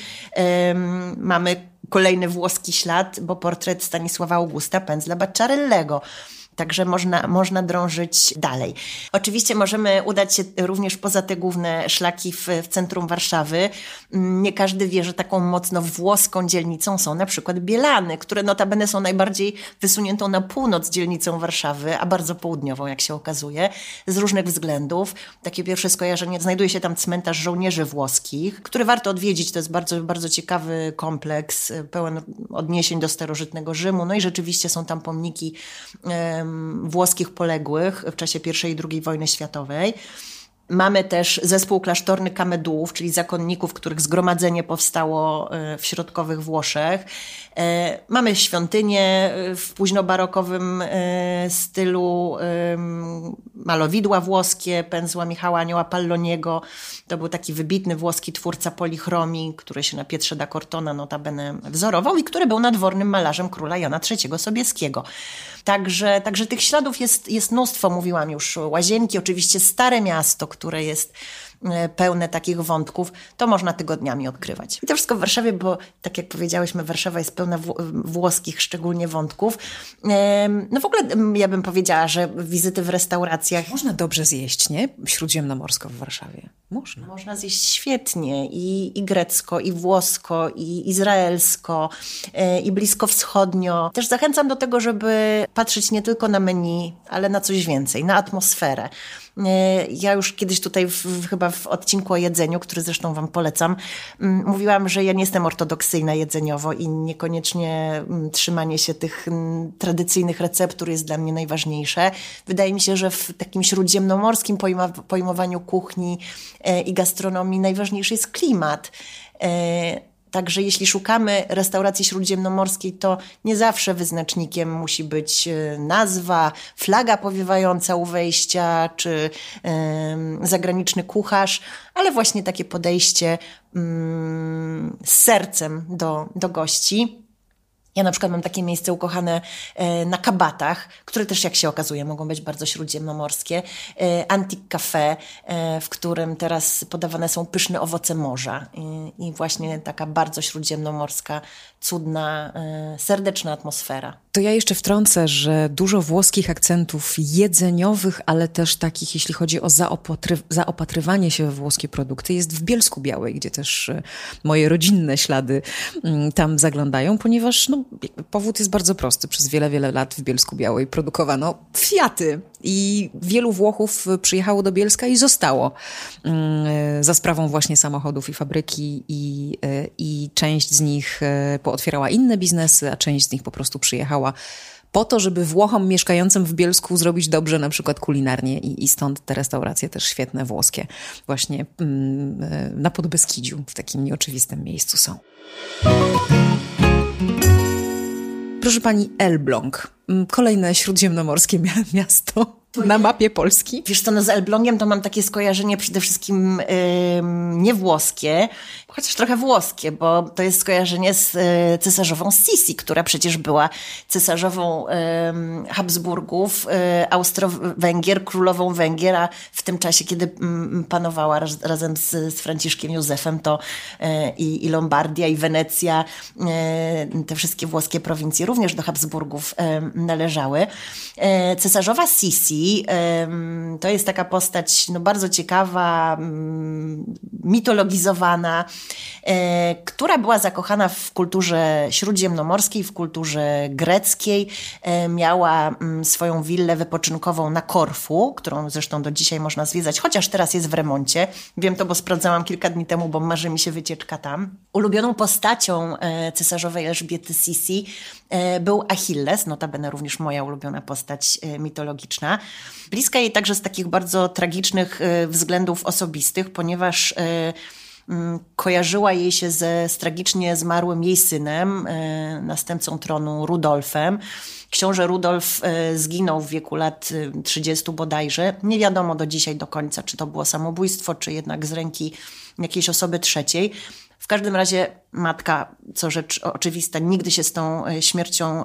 mamy 1.18 1.70
kolejny 1.90 2.28
włoski 2.28 2.74
ślad, 2.74 3.20
bo 3.20 3.36
portret 3.36 3.84
Stanisława 3.84 4.36
Augusta 4.36 4.82
Pędzla 4.82 5.16
Bacciarellego. 5.16 6.02
Także 6.56 6.86
można, 6.86 7.28
można 7.28 7.64
drążyć 7.64 8.34
dalej. 8.38 8.74
Oczywiście 9.12 9.56
możemy 9.56 10.04
udać 10.04 10.36
się 10.36 10.44
również 10.58 10.98
poza 10.98 11.22
te 11.22 11.36
główne 11.36 11.90
szlaki 11.90 12.32
w, 12.32 12.48
w 12.64 12.68
centrum 12.68 13.08
Warszawy. 13.08 13.70
Nie 14.12 14.54
każdy 14.54 14.88
wie, 14.88 15.04
że 15.04 15.14
taką 15.14 15.40
mocno 15.40 15.82
włoską 15.82 16.48
dzielnicą 16.48 16.98
są 16.98 17.16
na 17.16 17.26
przykład 17.26 17.60
Bielany, 17.60 18.18
które 18.18 18.44
notabene 18.44 18.88
są 18.88 19.00
najbardziej 19.00 19.56
wysuniętą 19.82 20.28
na 20.28 20.42
północ 20.42 20.90
dzielnicą 20.90 21.40
Warszawy, 21.40 21.98
a 22.00 22.06
bardzo 22.06 22.36
południową, 22.36 22.88
jak 22.88 23.02
się 23.02 23.14
okazuje, 23.14 23.70
z 24.08 24.18
różnych 24.18 24.46
względów. 24.46 25.16
Takie 25.44 25.64
pierwsze 25.64 25.90
skojarzenie, 25.90 26.42
znajduje 26.42 26.70
się 26.70 26.80
tam 26.80 26.96
cmentarz 26.96 27.38
żołnierzy 27.38 27.86
włoskich, 27.86 28.64
który 28.64 28.86
warto 28.86 29.10
odwiedzić. 29.10 29.52
To 29.52 29.60
jest 29.60 29.72
bardzo, 29.72 30.04
bardzo 30.04 30.30
ciekawy 30.30 30.94
kompleks, 30.96 31.74
pełen 31.92 32.22
odniesień 32.50 33.00
do 33.00 33.10
starożytnego 33.10 33.74
Rzymu. 33.74 34.06
No 34.06 34.14
i 34.14 34.22
rzeczywiście 34.22 34.70
są 34.70 34.86
tam 34.86 35.02
pomniki 35.02 35.54
włoskich 36.84 37.34
poległych 37.34 38.06
w 38.12 38.16
czasie 38.16 38.40
I 38.40 38.72
i 38.72 38.76
II 38.92 39.02
wojny 39.02 39.28
światowej. 39.28 39.94
Mamy 40.70 41.04
też 41.04 41.40
zespół 41.44 41.80
klasztorny 41.80 42.32
kamedułów, 42.32 42.94
czyli 42.94 43.10
zakonników, 43.12 43.74
których 43.74 44.02
zgromadzenie 44.02 44.64
powstało 44.64 45.52
e, 45.52 45.78
w 45.78 45.86
środkowych 45.86 46.44
Włoszech. 46.44 47.06
E, 47.58 48.00
mamy 48.08 48.36
świątynię 48.36 49.02
e, 49.02 49.56
w 49.56 49.74
późnobarokowym 49.74 50.84
stylu, 51.50 52.38
malowidła 53.56 54.22
włoskie, 54.22 54.84
pędzła 54.90 55.26
Michała 55.26 55.60
Anioła 55.60 55.84
Palloniego. 55.84 56.62
To 57.08 57.18
był 57.18 57.30
taki 57.30 57.54
wybitny 57.54 57.96
włoski 57.96 58.34
twórca 58.34 58.72
polichromii, 58.72 59.54
który 59.58 59.84
się 59.84 59.98
na 59.98 60.06
Pietrze 60.06 60.36
da 60.36 60.48
Cortona 60.48 60.94
notabene 60.94 61.58
wzorował 61.64 62.18
i 62.18 62.24
który 62.24 62.48
był 62.48 62.60
nadwornym 62.60 63.10
malarzem 63.10 63.50
króla 63.50 63.78
Jana 63.78 64.00
III 64.12 64.40
Sobieskiego. 64.40 65.04
Także, 65.64 66.22
także 66.22 66.46
tych 66.46 66.62
śladów 66.62 67.00
jest, 67.00 67.32
jest 67.32 67.52
mnóstwo, 67.52 67.90
mówiłam 67.90 68.32
już. 68.32 68.58
Łazienki, 68.58 69.18
oczywiście 69.18 69.60
Stare 69.60 70.02
Miasto, 70.02 70.48
które 70.48 70.84
jest 70.84 71.14
e, 71.14 71.53
pełne 71.96 72.30
takich 72.30 72.62
wątków, 72.62 73.12
to 73.38 73.48
można 73.48 73.74
tygodniami 73.74 74.28
odkrywać. 74.28 74.80
I 74.84 74.88
to 74.88 74.94
wszystko 74.94 75.16
w 75.16 75.20
Warszawie, 75.20 75.54
bo 75.54 75.78
tak 76.02 76.18
jak 76.18 76.28
powiedziałyśmy, 76.28 76.84
Warszawa 76.84 77.20
jest 77.20 77.36
pełna 77.36 77.60
włoskich 78.06 78.62
szczególnie 78.62 79.08
wątków. 79.08 79.58
No 80.72 80.80
w 80.80 80.86
ogóle 80.86 81.02
ja 81.36 81.48
bym 81.48 81.62
powiedziała, 81.62 82.08
że 82.08 82.30
wizyty 82.38 82.82
w 82.82 82.90
restauracjach... 82.90 83.70
Można 83.70 83.94
dobrze 83.94 84.26
zjeść, 84.26 84.70
nie? 84.70 84.90
Śródziemnomorsko 85.06 85.90
w 85.90 85.96
Warszawie. 85.96 86.50
Można. 86.70 87.08
Można 87.08 87.36
zjeść 87.36 87.66
świetnie 87.66 88.46
i, 88.46 89.00
i 89.00 89.04
grecko, 89.04 89.60
i 89.60 89.72
włosko, 89.72 90.50
i 90.56 90.90
izraelsko, 90.90 91.90
e, 92.34 92.62
i 92.62 92.72
bliskowschodnio. 92.72 93.92
Też 93.94 94.08
zachęcam 94.08 94.48
do 94.48 94.56
tego, 94.56 94.80
żeby 94.80 95.46
patrzeć 95.54 95.92
nie 95.92 96.02
tylko 96.02 96.28
na 96.28 96.40
menu, 96.40 96.94
ale 97.10 97.30
na 97.30 97.42
coś 97.42 97.66
więcej, 97.66 98.06
na 98.06 98.16
atmosferę. 98.16 98.90
E, 99.38 99.86
ja 99.90 100.14
już 100.14 100.34
kiedyś 100.34 100.62
tutaj 100.62 100.88
w, 100.88 101.28
chyba 101.30 101.50
w 101.50 101.68
odcinku 101.68 102.14
o 102.14 102.18
jedzeniu, 102.18 102.60
który 102.60 102.82
zresztą 102.82 103.14
Wam 103.14 103.28
polecam, 103.28 103.76
mm, 104.22 104.46
mówiłam, 104.48 104.90
że 104.90 105.04
ja 105.04 105.14
nie 105.14 105.24
jestem 105.24 105.46
ortodoksyjna 105.46 106.14
jedzeniowo 106.14 106.74
i 106.74 106.88
niekoniecznie 106.88 108.04
mm, 108.08 108.32
trzymanie 108.32 108.78
się 108.78 108.94
tych 108.94 109.28
mm, 109.28 109.72
tradycyjnych 109.80 110.40
receptur 110.40 110.90
jest 110.90 111.06
dla 111.06 111.18
mnie 111.18 111.34
najważniejsze. 111.34 112.12
Wydaje 112.48 112.74
mi 112.74 112.82
się, 112.82 112.98
że 112.98 113.10
w 113.10 113.34
takim 113.38 113.64
śródziemnomorskim 113.64 114.58
pojmowaniu 115.08 115.60
kuchni 115.60 116.20
e, 116.62 116.82
i 116.82 116.94
gastronomii 116.94 117.60
najważniejszy 117.60 118.14
jest 118.14 118.28
klimat. 118.28 118.92
Także 120.34 120.62
jeśli 120.62 120.88
szukamy 120.88 121.46
restauracji 121.50 122.06
śródziemnomorskiej, 122.06 122.94
to 122.94 123.18
nie 123.46 123.58
zawsze 123.58 123.94
wyznacznikiem 123.94 124.72
musi 124.72 125.04
być 125.04 125.48
e, 125.48 125.78
nazwa, 125.80 126.52
flaga 126.76 127.18
powiewająca 127.18 127.96
u 127.96 128.06
wejścia, 128.06 128.90
czy 128.96 129.30
zagraniczny 130.42 131.04
kucharz, 131.04 131.62
ale 131.94 132.12
właśnie 132.12 132.44
takie 132.44 132.66
podejście 132.66 133.38
mm, 133.76 134.98
z 135.06 135.12
sercem 135.12 135.86
do, 135.90 136.30
do 136.36 136.50
gości. 136.50 137.23
Ja 137.96 138.04
na 138.04 138.12
przykład 138.12 138.32
mam 138.32 138.42
takie 138.42 138.64
miejsce 138.64 138.94
ukochane 138.94 139.42
e, 139.76 140.06
na 140.06 140.18
Kabatach, 140.18 140.88
które 141.06 141.26
też 141.26 141.44
jak 141.44 141.56
się 141.56 141.70
okazuje 141.70 142.06
mogą 142.06 142.28
być 142.28 142.42
bardzo 142.42 142.66
śródziemnomorskie. 142.66 143.62
E, 144.02 144.32
Antique 144.32 144.68
Cafe, 144.70 145.18
e, 145.46 145.82
w 145.82 145.90
którym 145.90 146.36
teraz 146.36 146.86
podawane 146.86 147.30
są 147.30 147.46
pyszne 147.46 147.82
owoce 147.82 148.16
morza 148.16 148.66
i 149.20 149.32
właśnie 149.32 149.80
taka 149.80 150.06
bardzo 150.06 150.42
śródziemnomorska, 150.42 151.42
cudna, 151.80 152.54
serdeczna 152.98 153.52
atmosfera. 153.52 154.23
To 154.34 154.42
ja 154.42 154.52
jeszcze 154.52 154.76
wtrącę, 154.76 155.28
że 155.28 155.70
dużo 155.70 156.02
włoskich 156.02 156.50
akcentów 156.50 157.14
jedzeniowych, 157.18 158.22
ale 158.26 158.48
też 158.48 158.76
takich, 158.76 159.16
jeśli 159.16 159.34
chodzi 159.34 159.62
o 159.62 159.70
zaopatry 159.70 160.38
zaopatrywanie 160.50 161.32
się 161.32 161.46
we 161.46 161.52
włoskie 161.52 161.88
produkty, 161.88 162.34
jest 162.34 162.54
w 162.54 162.64
Bielsku 162.64 163.02
Białej, 163.02 163.36
gdzie 163.36 163.52
też 163.52 163.92
moje 164.44 164.70
rodzinne 164.70 165.18
ślady 165.18 165.62
mm, 166.04 166.32
tam 166.32 166.60
zaglądają, 166.60 167.18
ponieważ 167.18 167.70
no, 167.70 167.84
powód 168.32 168.60
jest 168.60 168.72
bardzo 168.72 168.96
prosty. 168.96 169.28
Przez 169.28 169.48
wiele, 169.48 169.70
wiele 169.70 169.92
lat 169.92 170.16
w 170.16 170.22
Bielsku 170.22 170.56
Białej 170.56 170.88
produkowano 170.88 171.56
Fiaty 171.78 172.42
i 172.64 173.10
wielu 173.14 173.52
Włochów 173.52 174.08
przyjechało 174.22 174.64
do 174.64 174.72
Bielska 174.72 175.08
i 175.08 175.18
zostało 175.18 175.72
mm, 176.24 177.04
za 177.04 177.14
sprawą 177.14 177.48
właśnie 177.48 177.78
samochodów 177.78 178.30
i 178.30 178.34
fabryki 178.34 179.04
i, 179.08 179.54
e, 179.66 179.88
i 179.98 180.30
część 180.34 180.72
z 180.72 180.82
nich 180.82 181.24
e, 181.24 181.60
pootwierała 181.64 182.10
inne 182.10 182.38
biznesy, 182.38 182.92
a 182.92 182.98
część 182.98 183.28
z 183.28 183.32
nich 183.32 183.44
po 183.44 183.52
prostu 183.52 183.80
przyjechała 183.80 184.34
po 184.94 185.06
to, 185.06 185.20
żeby 185.20 185.46
Włochom 185.46 185.88
mieszkającym 185.88 186.46
w 186.46 186.54
Bielsku 186.54 186.98
zrobić 186.98 187.30
dobrze 187.30 187.60
na 187.60 187.70
przykład 187.70 188.00
kulinarnie 188.00 188.60
i, 188.60 188.84
i 188.84 188.88
stąd 188.88 189.26
te 189.26 189.34
restauracje 189.34 189.90
też 189.90 190.04
świetne 190.04 190.46
włoskie 190.46 190.88
właśnie 191.28 191.66
mm, 191.80 192.44
e, 192.44 192.70
na 192.70 192.92
Podbeskidziu 192.92 193.64
w 193.68 193.74
takim 193.74 194.04
nieoczywistym 194.04 194.64
miejscu 194.64 194.98
są. 194.98 195.20
Proszę 198.64 198.82
pani, 198.82 199.10
Elbląg. 199.18 199.88
Kolejne 200.32 200.76
śródziemnomorskie 200.76 201.60
miasto 201.94 202.56
na 202.86 202.98
mapie 202.98 203.30
Polski? 203.30 203.84
Wiesz 203.88 204.02
co, 204.02 204.12
no 204.12 204.24
z 204.24 204.30
Elblągiem 204.30 204.78
to 204.78 204.86
mam 204.86 205.02
takie 205.02 205.24
skojarzenie 205.24 205.78
przede 205.78 206.00
wszystkim 206.00 206.58
yy, 206.58 207.24
nie 207.58 207.74
włoskie, 207.74 208.50
chociaż 208.96 209.16
trochę 209.16 209.38
włoskie, 209.38 209.92
bo 209.92 210.22
to 210.22 210.44
jest 210.44 210.60
skojarzenie 210.60 211.14
z 211.14 211.34
yy, 211.34 211.42
cesarzową 211.78 212.32
Sisi, 212.32 212.76
która 212.76 213.04
przecież 213.04 213.38
była 213.38 213.70
cesarzową 214.08 214.86
Habsburgów, 215.70 216.66
yy, 217.00 217.10
Austro-Węgier, 217.10 218.24
królową 218.24 218.74
Węgier, 218.74 219.16
a 219.16 219.30
w 219.52 219.62
tym 219.62 219.78
czasie, 219.78 220.06
kiedy 220.06 220.36
panowała 220.90 221.40
raz, 221.40 221.62
razem 221.62 221.98
z, 221.98 222.42
Franciszkiem 222.42 222.92
Józefem, 222.92 223.40
to 223.40 223.60
yy, 224.00 224.08
i, 224.38 224.66
i 224.66 224.70
Lombardia, 224.70 225.28
i 225.28 225.36
Wenecja, 225.36 226.06
te 227.28 227.36
wszystkie 227.36 227.68
włoskie 227.68 228.00
prowincje 228.00 228.46
również 228.46 228.76
do 228.76 228.84
Habsburgów 228.84 229.56
należały. 229.96 230.68
Cesarzowa 231.60 232.08
Sisi 232.08 232.86
to 233.80 233.88
jest 233.88 234.06
taka 234.06 234.26
postać 234.26 234.90
no, 234.90 235.00
bardzo 235.00 235.30
ciekawa, 235.30 236.18
mitologizowana, 237.44 238.66
e, 238.66 238.83
która 239.86 240.18
była 240.18 240.40
zakochana 240.40 240.90
w 240.90 241.12
kulturze 241.12 241.88
śródziemnomorskiej, 241.90 242.84
w 242.84 242.94
kulturze 242.94 243.68
greckiej. 243.70 244.48
E, 244.82 245.08
miała 245.08 245.68
mm, 245.68 246.06
swoją 246.06 246.44
willę 246.44 246.76
wypoczynkową 246.76 247.50
na 247.50 247.62
Korfu, 247.62 248.34
którą 248.34 248.70
zresztą 248.70 249.02
do 249.02 249.12
dzisiaj 249.12 249.40
można 249.40 249.66
zwiedzać, 249.66 250.00
chociaż 250.00 250.28
teraz 250.28 250.54
jest 250.54 250.70
w 250.70 250.74
remoncie. 250.74 251.28
Wiem 251.58 251.76
to, 251.76 251.86
bo 251.86 251.96
sprawdzałam 251.96 252.44
kilka 252.44 252.70
dni 252.70 252.86
temu, 252.86 253.10
bo 253.10 253.20
marzy 253.20 253.50
mi 253.50 253.60
się 253.60 253.72
wycieczka 253.72 254.18
tam. 254.18 254.50
Ulubioną 254.74 255.14
postacią 255.14 255.98
e, 255.98 256.32
cesarzowej 256.32 256.86
Elżbiety 256.86 257.34
Sisi 257.34 257.86
był 258.62 258.84
Achilles, 258.90 259.46
notabene 259.46 259.90
również 259.90 260.20
moja 260.20 260.44
ulubiona 260.44 260.82
postać 260.82 261.40
mitologiczna. 261.60 262.40
Bliska 262.92 263.20
jej 263.20 263.32
także 263.32 263.56
z 263.56 263.62
takich 263.62 263.88
bardzo 263.88 264.30
tragicznych 264.30 265.02
e, 265.02 265.28
względów 265.28 265.86
osobistych, 265.86 266.54
ponieważ 266.54 267.14
e, 267.18 267.54
kojarzyła 268.56 269.14
jej 269.14 269.32
się 269.32 269.52
ze 269.52 269.90
z 269.90 269.98
tragicznie 269.98 270.56
zmarłym 270.56 271.04
jej 271.04 271.18
synem, 271.18 271.88
e, 271.88 272.42
następcą 272.42 273.00
tronu 273.00 273.46
Rudolfem. 273.46 274.20
Książę 274.70 275.08
Rudolf 275.08 275.62
zginął 275.96 276.42
w 276.42 276.50
wieku 276.50 276.76
lat 276.76 277.10
30 277.44 277.92
bodajże. 277.92 278.56
Nie 278.64 278.80
wiadomo 278.80 279.16
do 279.16 279.26
dzisiaj 279.26 279.56
do 279.56 279.68
końca, 279.68 280.04
czy 280.04 280.18
to 280.18 280.28
było 280.28 280.46
samobójstwo, 280.46 281.16
czy 281.16 281.32
jednak 281.32 281.66
z 281.66 281.72
ręki 281.72 282.14
jakiejś 282.60 282.90
osoby 282.90 283.20
trzeciej. 283.20 283.72
W 284.24 284.28
każdym 284.28 284.56
razie 284.56 284.88
matka, 285.12 285.76
co 285.96 286.12
rzecz 286.12 286.40
oczywista, 286.44 287.00
nigdy 287.00 287.32
się 287.32 287.44
z 287.44 287.54
tą 287.54 287.84
śmiercią 288.00 288.64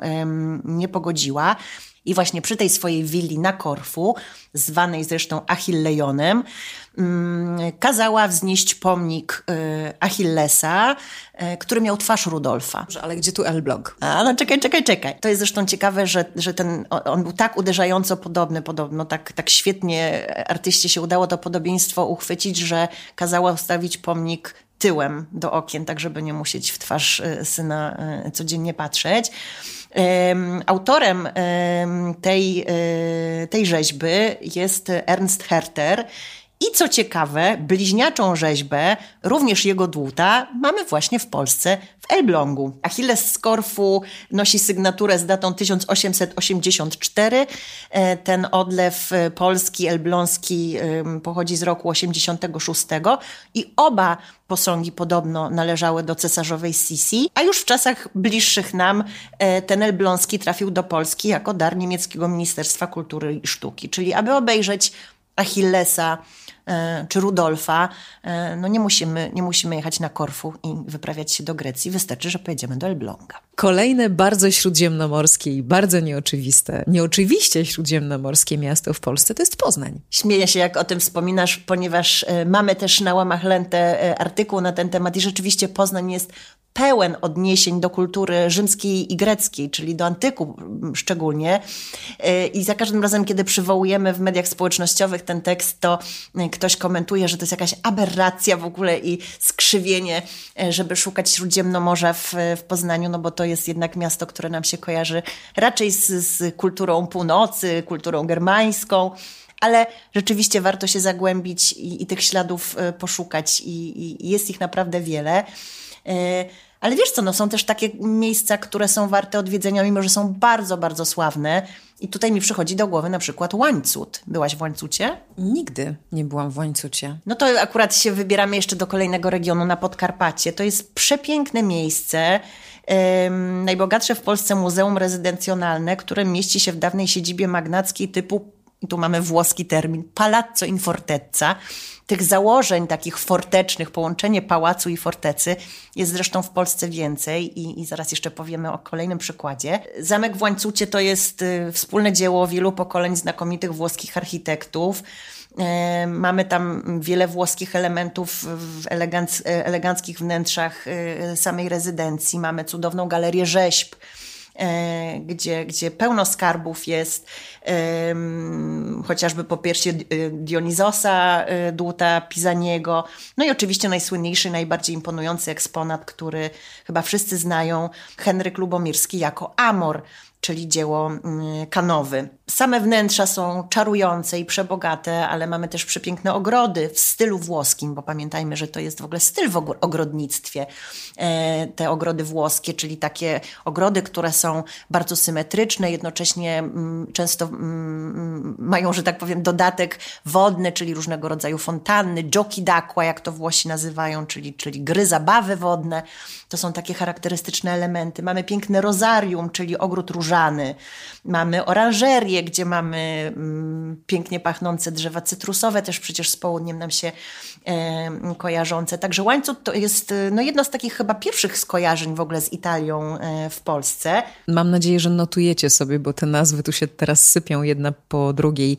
nie 0.64 0.88
pogodziła. 0.88 1.56
I 2.04 2.14
właśnie 2.14 2.42
przy 2.42 2.56
tej 2.56 2.70
swojej 2.70 3.04
willi 3.04 3.38
na 3.38 3.52
Korfu, 3.52 4.16
zwanej 4.54 5.04
zresztą 5.04 5.40
Achillejonem, 5.46 6.44
mm, 6.98 7.72
kazała 7.78 8.28
wznieść 8.28 8.74
pomnik 8.74 9.44
y, 9.50 9.92
Achillesa, 10.00 10.96
y, 11.52 11.56
który 11.56 11.80
miał 11.80 11.96
twarz 11.96 12.26
Rudolfa. 12.26 12.86
Ale 13.02 13.16
gdzie 13.16 13.32
tu 13.32 13.44
Elbląg? 13.44 13.96
A 14.00 14.24
no 14.24 14.36
czekaj, 14.36 14.60
czekaj, 14.60 14.84
czekaj. 14.84 15.18
To 15.20 15.28
jest 15.28 15.38
zresztą 15.38 15.66
ciekawe, 15.66 16.06
że, 16.06 16.24
że 16.36 16.54
ten, 16.54 16.86
on 16.90 17.22
był 17.22 17.32
tak 17.32 17.56
uderzająco 17.56 18.16
podobny, 18.16 18.62
podobno 18.62 19.04
tak, 19.04 19.32
tak 19.32 19.50
świetnie 19.50 20.26
artyście 20.48 20.88
się 20.88 21.02
udało 21.02 21.26
to 21.26 21.38
podobieństwo 21.38 22.06
uchwycić, 22.06 22.56
że 22.56 22.88
kazała 23.14 23.52
ustawić 23.52 23.98
pomnik 23.98 24.54
tyłem 24.78 25.26
do 25.32 25.52
okien, 25.52 25.84
tak 25.84 26.00
żeby 26.00 26.22
nie 26.22 26.32
musieć 26.32 26.70
w 26.70 26.78
twarz 26.78 27.20
y, 27.20 27.44
syna 27.44 27.96
codziennie 28.32 28.74
patrzeć. 28.74 29.30
Autorem 30.66 31.28
tej, 32.22 32.60
e, 32.60 33.46
tej 33.46 33.66
rzeźby 33.66 34.06
jest 34.54 34.92
Ernst 35.06 35.42
Herter. 35.42 36.06
I 36.60 36.64
co 36.74 36.88
ciekawe, 36.88 37.56
bliźniaczą 37.60 38.36
rzeźbę, 38.36 38.96
również 39.22 39.64
jego 39.64 39.86
dłuta, 39.86 40.48
mamy 40.60 40.84
właśnie 40.84 41.18
w 41.18 41.26
Polsce 41.26 41.78
Elblągu. 42.08 42.78
Achilles 42.82 43.32
z 43.32 43.38
Korfu 43.38 44.02
nosi 44.30 44.58
sygnaturę 44.58 45.18
z 45.18 45.26
datą 45.26 45.54
1884. 45.54 47.46
E, 47.90 48.16
ten 48.16 48.46
odlew 48.52 49.12
e, 49.12 49.30
polski, 49.30 49.86
elbląski 49.86 50.76
pochodzi 51.22 51.56
z 51.56 51.62
roku 51.62 51.88
86 51.88 52.86
i 53.54 53.72
oba 53.76 54.16
posągi 54.46 54.92
podobno 54.92 55.50
należały 55.50 56.02
do 56.02 56.14
cesarzowej 56.14 56.72
Sisi, 56.72 57.30
a 57.34 57.42
już 57.42 57.58
w 57.60 57.64
czasach 57.64 58.08
bliższych 58.14 58.74
nam 58.74 59.04
e, 59.38 59.62
ten 59.62 59.82
elbląski 59.82 60.38
trafił 60.38 60.70
do 60.70 60.82
Polski 60.82 61.28
jako 61.28 61.54
dar 61.54 61.76
niemieckiego 61.76 62.28
Ministerstwa 62.28 62.86
Kultury 62.86 63.40
i 63.44 63.46
Sztuki, 63.46 63.88
czyli 63.88 64.14
aby 64.14 64.34
obejrzeć 64.34 64.92
Achillesa, 65.36 66.18
czy 67.08 67.20
Rudolfa, 67.20 67.88
e, 68.22 68.56
no 68.56 68.68
nie 68.68 68.80
musimy, 68.80 69.30
nie 69.34 69.42
musimy 69.42 69.76
jechać 69.76 70.00
na 70.00 70.08
Korfu 70.08 70.54
i 70.62 70.74
wyprawiać 70.86 71.32
się 71.32 71.44
do 71.44 71.54
Grecji. 71.54 71.90
Wystarczy, 71.90 72.30
że 72.30 72.38
pojedziemy 72.38 72.76
do 72.76 72.86
Elbląga. 72.86 73.40
Kolejne 73.54 74.10
bardzo 74.10 74.50
śródziemnomorskie 74.50 75.54
i 75.54 75.62
bardzo 75.62 76.00
nieoczywiste, 76.00 76.84
nieoczywiście 76.86 77.66
śródziemnomorskie 77.66 78.58
miasto 78.58 78.94
w 78.94 79.00
Polsce 79.00 79.34
to 79.34 79.42
jest 79.42 79.56
Poznań. 79.56 80.00
Śmieję 80.10 80.46
się, 80.46 80.58
jak 80.58 80.76
o 80.76 80.84
tym 80.84 81.00
wspominasz, 81.00 81.56
ponieważ 81.56 82.24
e, 82.28 82.44
mamy 82.44 82.76
też 82.76 83.00
na 83.00 83.14
łamach 83.14 83.44
Lentę 83.44 84.14
artykuł 84.18 84.60
na 84.60 84.72
ten 84.72 84.88
temat 84.88 85.16
i 85.16 85.20
rzeczywiście 85.20 85.68
Poznań 85.68 86.12
jest 86.12 86.32
pełen 86.78 87.16
odniesień 87.20 87.80
do 87.80 87.90
kultury 87.90 88.50
rzymskiej 88.50 89.12
i 89.12 89.16
greckiej, 89.16 89.70
czyli 89.70 89.94
do 89.94 90.06
antyku 90.06 90.56
szczególnie. 90.94 91.60
E, 92.18 92.46
I 92.46 92.64
za 92.64 92.74
każdym 92.74 93.02
razem, 93.02 93.24
kiedy 93.24 93.44
przywołujemy 93.44 94.12
w 94.12 94.20
mediach 94.20 94.48
społecznościowych 94.48 95.22
ten 95.22 95.40
tekst, 95.40 95.80
to 95.80 95.98
e, 96.36 96.48
ktoś 96.48 96.76
komentuje, 96.76 97.28
że 97.28 97.36
to 97.36 97.42
jest 97.42 97.52
jakaś 97.52 97.74
aberracja 97.82 98.56
w 98.56 98.64
ogóle 98.64 98.98
i 98.98 99.18
skrzywienie, 99.38 100.22
e, 100.60 100.72
żeby 100.72 100.96
szukać 100.96 101.30
Śródziemnomorza 101.30 102.12
w, 102.12 102.34
w 102.56 102.62
Poznaniu, 102.62 103.08
no 103.08 103.18
bo 103.18 103.30
to 103.30 103.44
jest 103.44 103.68
jednak 103.68 103.96
miasto, 103.96 104.26
które 104.26 104.48
nam 104.48 104.64
się 104.64 104.78
kojarzy 104.78 105.22
raczej 105.56 105.90
z, 105.90 106.06
z 106.06 106.56
kulturą 106.56 107.06
północy, 107.06 107.82
kulturą 107.86 108.26
germańską, 108.26 109.10
ale 109.60 109.86
rzeczywiście 110.14 110.60
warto 110.60 110.86
się 110.86 111.00
zagłębić 111.00 111.72
i, 111.72 112.02
i 112.02 112.06
tych 112.06 112.22
śladów 112.22 112.76
poszukać 112.98 113.60
i, 113.60 114.26
i 114.26 114.28
jest 114.28 114.50
ich 114.50 114.60
naprawdę 114.60 115.00
wiele. 115.00 115.44
Ale 116.80 116.96
wiesz 116.96 117.10
co, 117.10 117.22
no 117.22 117.32
są 117.32 117.48
też 117.48 117.64
takie 117.64 117.90
miejsca, 118.00 118.58
które 118.58 118.88
są 118.88 119.08
warte 119.08 119.38
odwiedzenia, 119.38 119.82
mimo 119.82 120.02
że 120.02 120.08
są 120.08 120.34
bardzo, 120.34 120.76
bardzo 120.76 121.04
sławne. 121.04 121.66
I 122.00 122.08
tutaj 122.08 122.32
mi 122.32 122.40
przychodzi 122.40 122.76
do 122.76 122.88
głowy 122.88 123.10
na 123.10 123.18
przykład 123.18 123.54
Łańcut. 123.54 124.20
Byłaś 124.26 124.56
w 124.56 124.60
Łańcucie? 124.60 125.16
Nigdy 125.38 125.94
nie 126.12 126.24
byłam 126.24 126.50
w 126.50 126.58
Łańcucie. 126.58 127.18
No 127.26 127.34
to 127.34 127.46
akurat 127.60 127.96
się 127.96 128.12
wybieramy 128.12 128.56
jeszcze 128.56 128.76
do 128.76 128.86
kolejnego 128.86 129.30
regionu 129.30 129.64
na 129.64 129.76
Podkarpacie. 129.76 130.52
To 130.52 130.62
jest 130.62 130.94
przepiękne 130.94 131.62
miejsce. 131.62 132.40
Um, 132.88 133.64
najbogatsze 133.64 134.14
w 134.14 134.20
Polsce 134.20 134.54
muzeum 134.54 134.98
rezydencjonalne, 134.98 135.96
które 135.96 136.24
mieści 136.24 136.60
się 136.60 136.72
w 136.72 136.76
dawnej 136.76 137.08
siedzibie 137.08 137.48
magnackiej 137.48 138.08
typu, 138.08 138.52
tu 138.88 138.98
mamy 138.98 139.22
włoski 139.22 139.66
termin, 139.66 140.04
Palazzo 140.14 140.66
in 140.66 140.78
Fortezza 140.78 141.56
tych 142.08 142.22
założeń 142.22 142.86
takich 142.86 143.18
fortecznych, 143.18 143.90
połączenie 143.90 144.42
pałacu 144.42 144.88
i 144.88 144.96
fortecy 144.96 145.56
jest 145.96 146.12
zresztą 146.12 146.42
w 146.42 146.50
Polsce 146.50 146.88
więcej 146.88 147.60
i, 147.60 147.80
i 147.80 147.86
zaraz 147.86 148.10
jeszcze 148.10 148.30
powiemy 148.30 148.72
o 148.72 148.78
kolejnym 148.78 149.18
przykładzie. 149.18 149.80
Zamek 149.98 150.36
w 150.36 150.42
Łańcucie 150.42 150.86
to 150.86 151.00
jest 151.00 151.42
y, 151.42 151.72
wspólne 151.72 152.12
dzieło 152.12 152.46
wielu 152.46 152.72
pokoleń 152.72 153.16
znakomitych 153.16 153.74
włoskich 153.74 154.16
architektów. 154.16 155.02
E, 155.58 156.06
mamy 156.06 156.44
tam 156.44 156.82
wiele 157.00 157.28
włoskich 157.28 157.76
elementów 157.76 158.44
w 158.44 158.86
eleganc, 158.90 159.40
e, 159.40 159.66
eleganckich 159.66 160.18
wnętrzach 160.18 160.86
e, 160.88 161.36
samej 161.36 161.68
rezydencji. 161.68 162.38
Mamy 162.38 162.64
cudowną 162.64 163.08
galerię 163.08 163.46
rzeźb, 163.46 163.94
gdzie, 165.20 165.66
gdzie 165.66 165.90
pełno 165.90 166.24
skarbów 166.24 166.86
jest, 166.86 167.26
chociażby 169.06 169.44
po 169.44 169.56
piersie 169.56 169.92
Dionizosa 170.32 171.44
e, 171.44 171.72
Dłuta 171.72 172.20
Pisaniego, 172.20 173.04
no 173.36 173.44
i 173.44 173.50
oczywiście 173.50 173.88
najsłynniejszy, 173.88 174.50
najbardziej 174.50 174.94
imponujący 174.94 175.50
eksponat, 175.50 176.04
który 176.04 176.50
chyba 176.84 177.02
wszyscy 177.02 177.36
znają, 177.36 177.90
Henryk 178.18 178.58
Lubomirski 178.58 179.18
jako 179.18 179.54
Amor, 179.56 180.02
czyli 180.40 180.68
dzieło 180.68 181.06
mm, 181.06 181.66
kanowy. 181.66 182.28
Same 182.50 182.80
wnętrza 182.80 183.26
są 183.26 183.68
czarujące 183.68 184.38
i 184.38 184.44
przebogate, 184.44 185.28
ale 185.28 185.46
mamy 185.46 185.68
też 185.68 185.84
przepiękne 185.84 186.34
ogrody 186.34 186.90
w 186.94 186.98
stylu 186.98 187.38
włoskim, 187.38 187.94
bo 187.94 188.02
pamiętajmy, 188.02 188.56
że 188.56 188.68
to 188.68 188.80
jest 188.80 189.00
w 189.00 189.04
ogóle 189.04 189.20
styl 189.20 189.50
w 189.50 189.56
ogrodnictwie. 189.56 190.66
E, 191.16 191.66
te 191.66 191.90
ogrody 191.90 192.24
włoskie, 192.24 192.74
czyli 192.74 192.96
takie 192.96 193.40
ogrody, 193.64 194.02
które 194.02 194.32
są 194.32 194.62
bardzo 194.90 195.16
symetryczne, 195.16 195.90
jednocześnie 195.90 196.58
mm, 196.58 197.12
często 197.12 197.44
mm, 197.44 198.54
mają, 198.58 198.92
że 198.92 199.02
tak 199.02 199.18
powiem, 199.18 199.42
dodatek 199.42 199.98
wodny, 200.26 200.72
czyli 200.72 200.94
różnego 200.94 201.28
rodzaju 201.28 201.58
fontanny, 201.58 202.24
joki 202.34 202.62
d'aqua, 202.62 203.04
jak 203.04 203.20
to 203.20 203.32
Włosi 203.32 203.68
nazywają, 203.68 204.26
czyli, 204.26 204.54
czyli 204.54 204.80
gry 204.80 205.06
zabawy 205.06 205.56
wodne. 205.56 206.02
To 206.48 206.56
są 206.56 206.72
takie 206.72 206.94
charakterystyczne 206.94 207.72
elementy. 207.72 208.22
Mamy 208.22 208.44
piękne 208.44 208.80
rozarium, 208.80 209.50
czyli 209.50 209.78
ogród 209.78 210.10
różany. 210.28 210.74
Mamy 211.24 211.64
oranżerię, 211.64 212.42
gdzie 212.42 212.64
mamy 212.64 213.32
mm, 213.36 214.02
pięknie 214.06 214.40
pachnące 214.40 214.92
drzewa 214.92 215.20
cytrusowe, 215.20 215.82
też 215.82 216.00
przecież 216.00 216.30
z 216.30 216.36
południem 216.36 216.78
nam 216.78 216.90
się 216.90 217.12
kojarzące. 218.38 218.98
Także 218.98 219.22
łańcuch 219.22 219.56
to 219.64 219.74
jest 219.74 220.12
e, 220.12 220.30
no, 220.30 220.42
jedno 220.42 220.64
z 220.64 220.70
takich 220.70 220.94
chyba 220.94 221.14
pierwszych 221.14 221.58
skojarzeń 221.58 222.14
w 222.14 222.20
ogóle 222.20 222.40
z 222.40 222.52
Italią 222.52 223.18
e, 223.18 223.50
w 223.50 223.60
Polsce. 223.60 224.22
Mam 224.48 224.70
nadzieję, 224.70 225.00
że 225.00 225.10
notujecie 225.10 225.70
sobie, 225.70 225.98
bo 225.98 226.12
te 226.12 226.26
nazwy 226.26 226.62
tu 226.62 226.72
się 226.72 226.86
teraz 226.86 227.22
sypią 227.22 227.62
jedna 227.62 227.92
po 228.08 228.32
drugiej. 228.32 228.78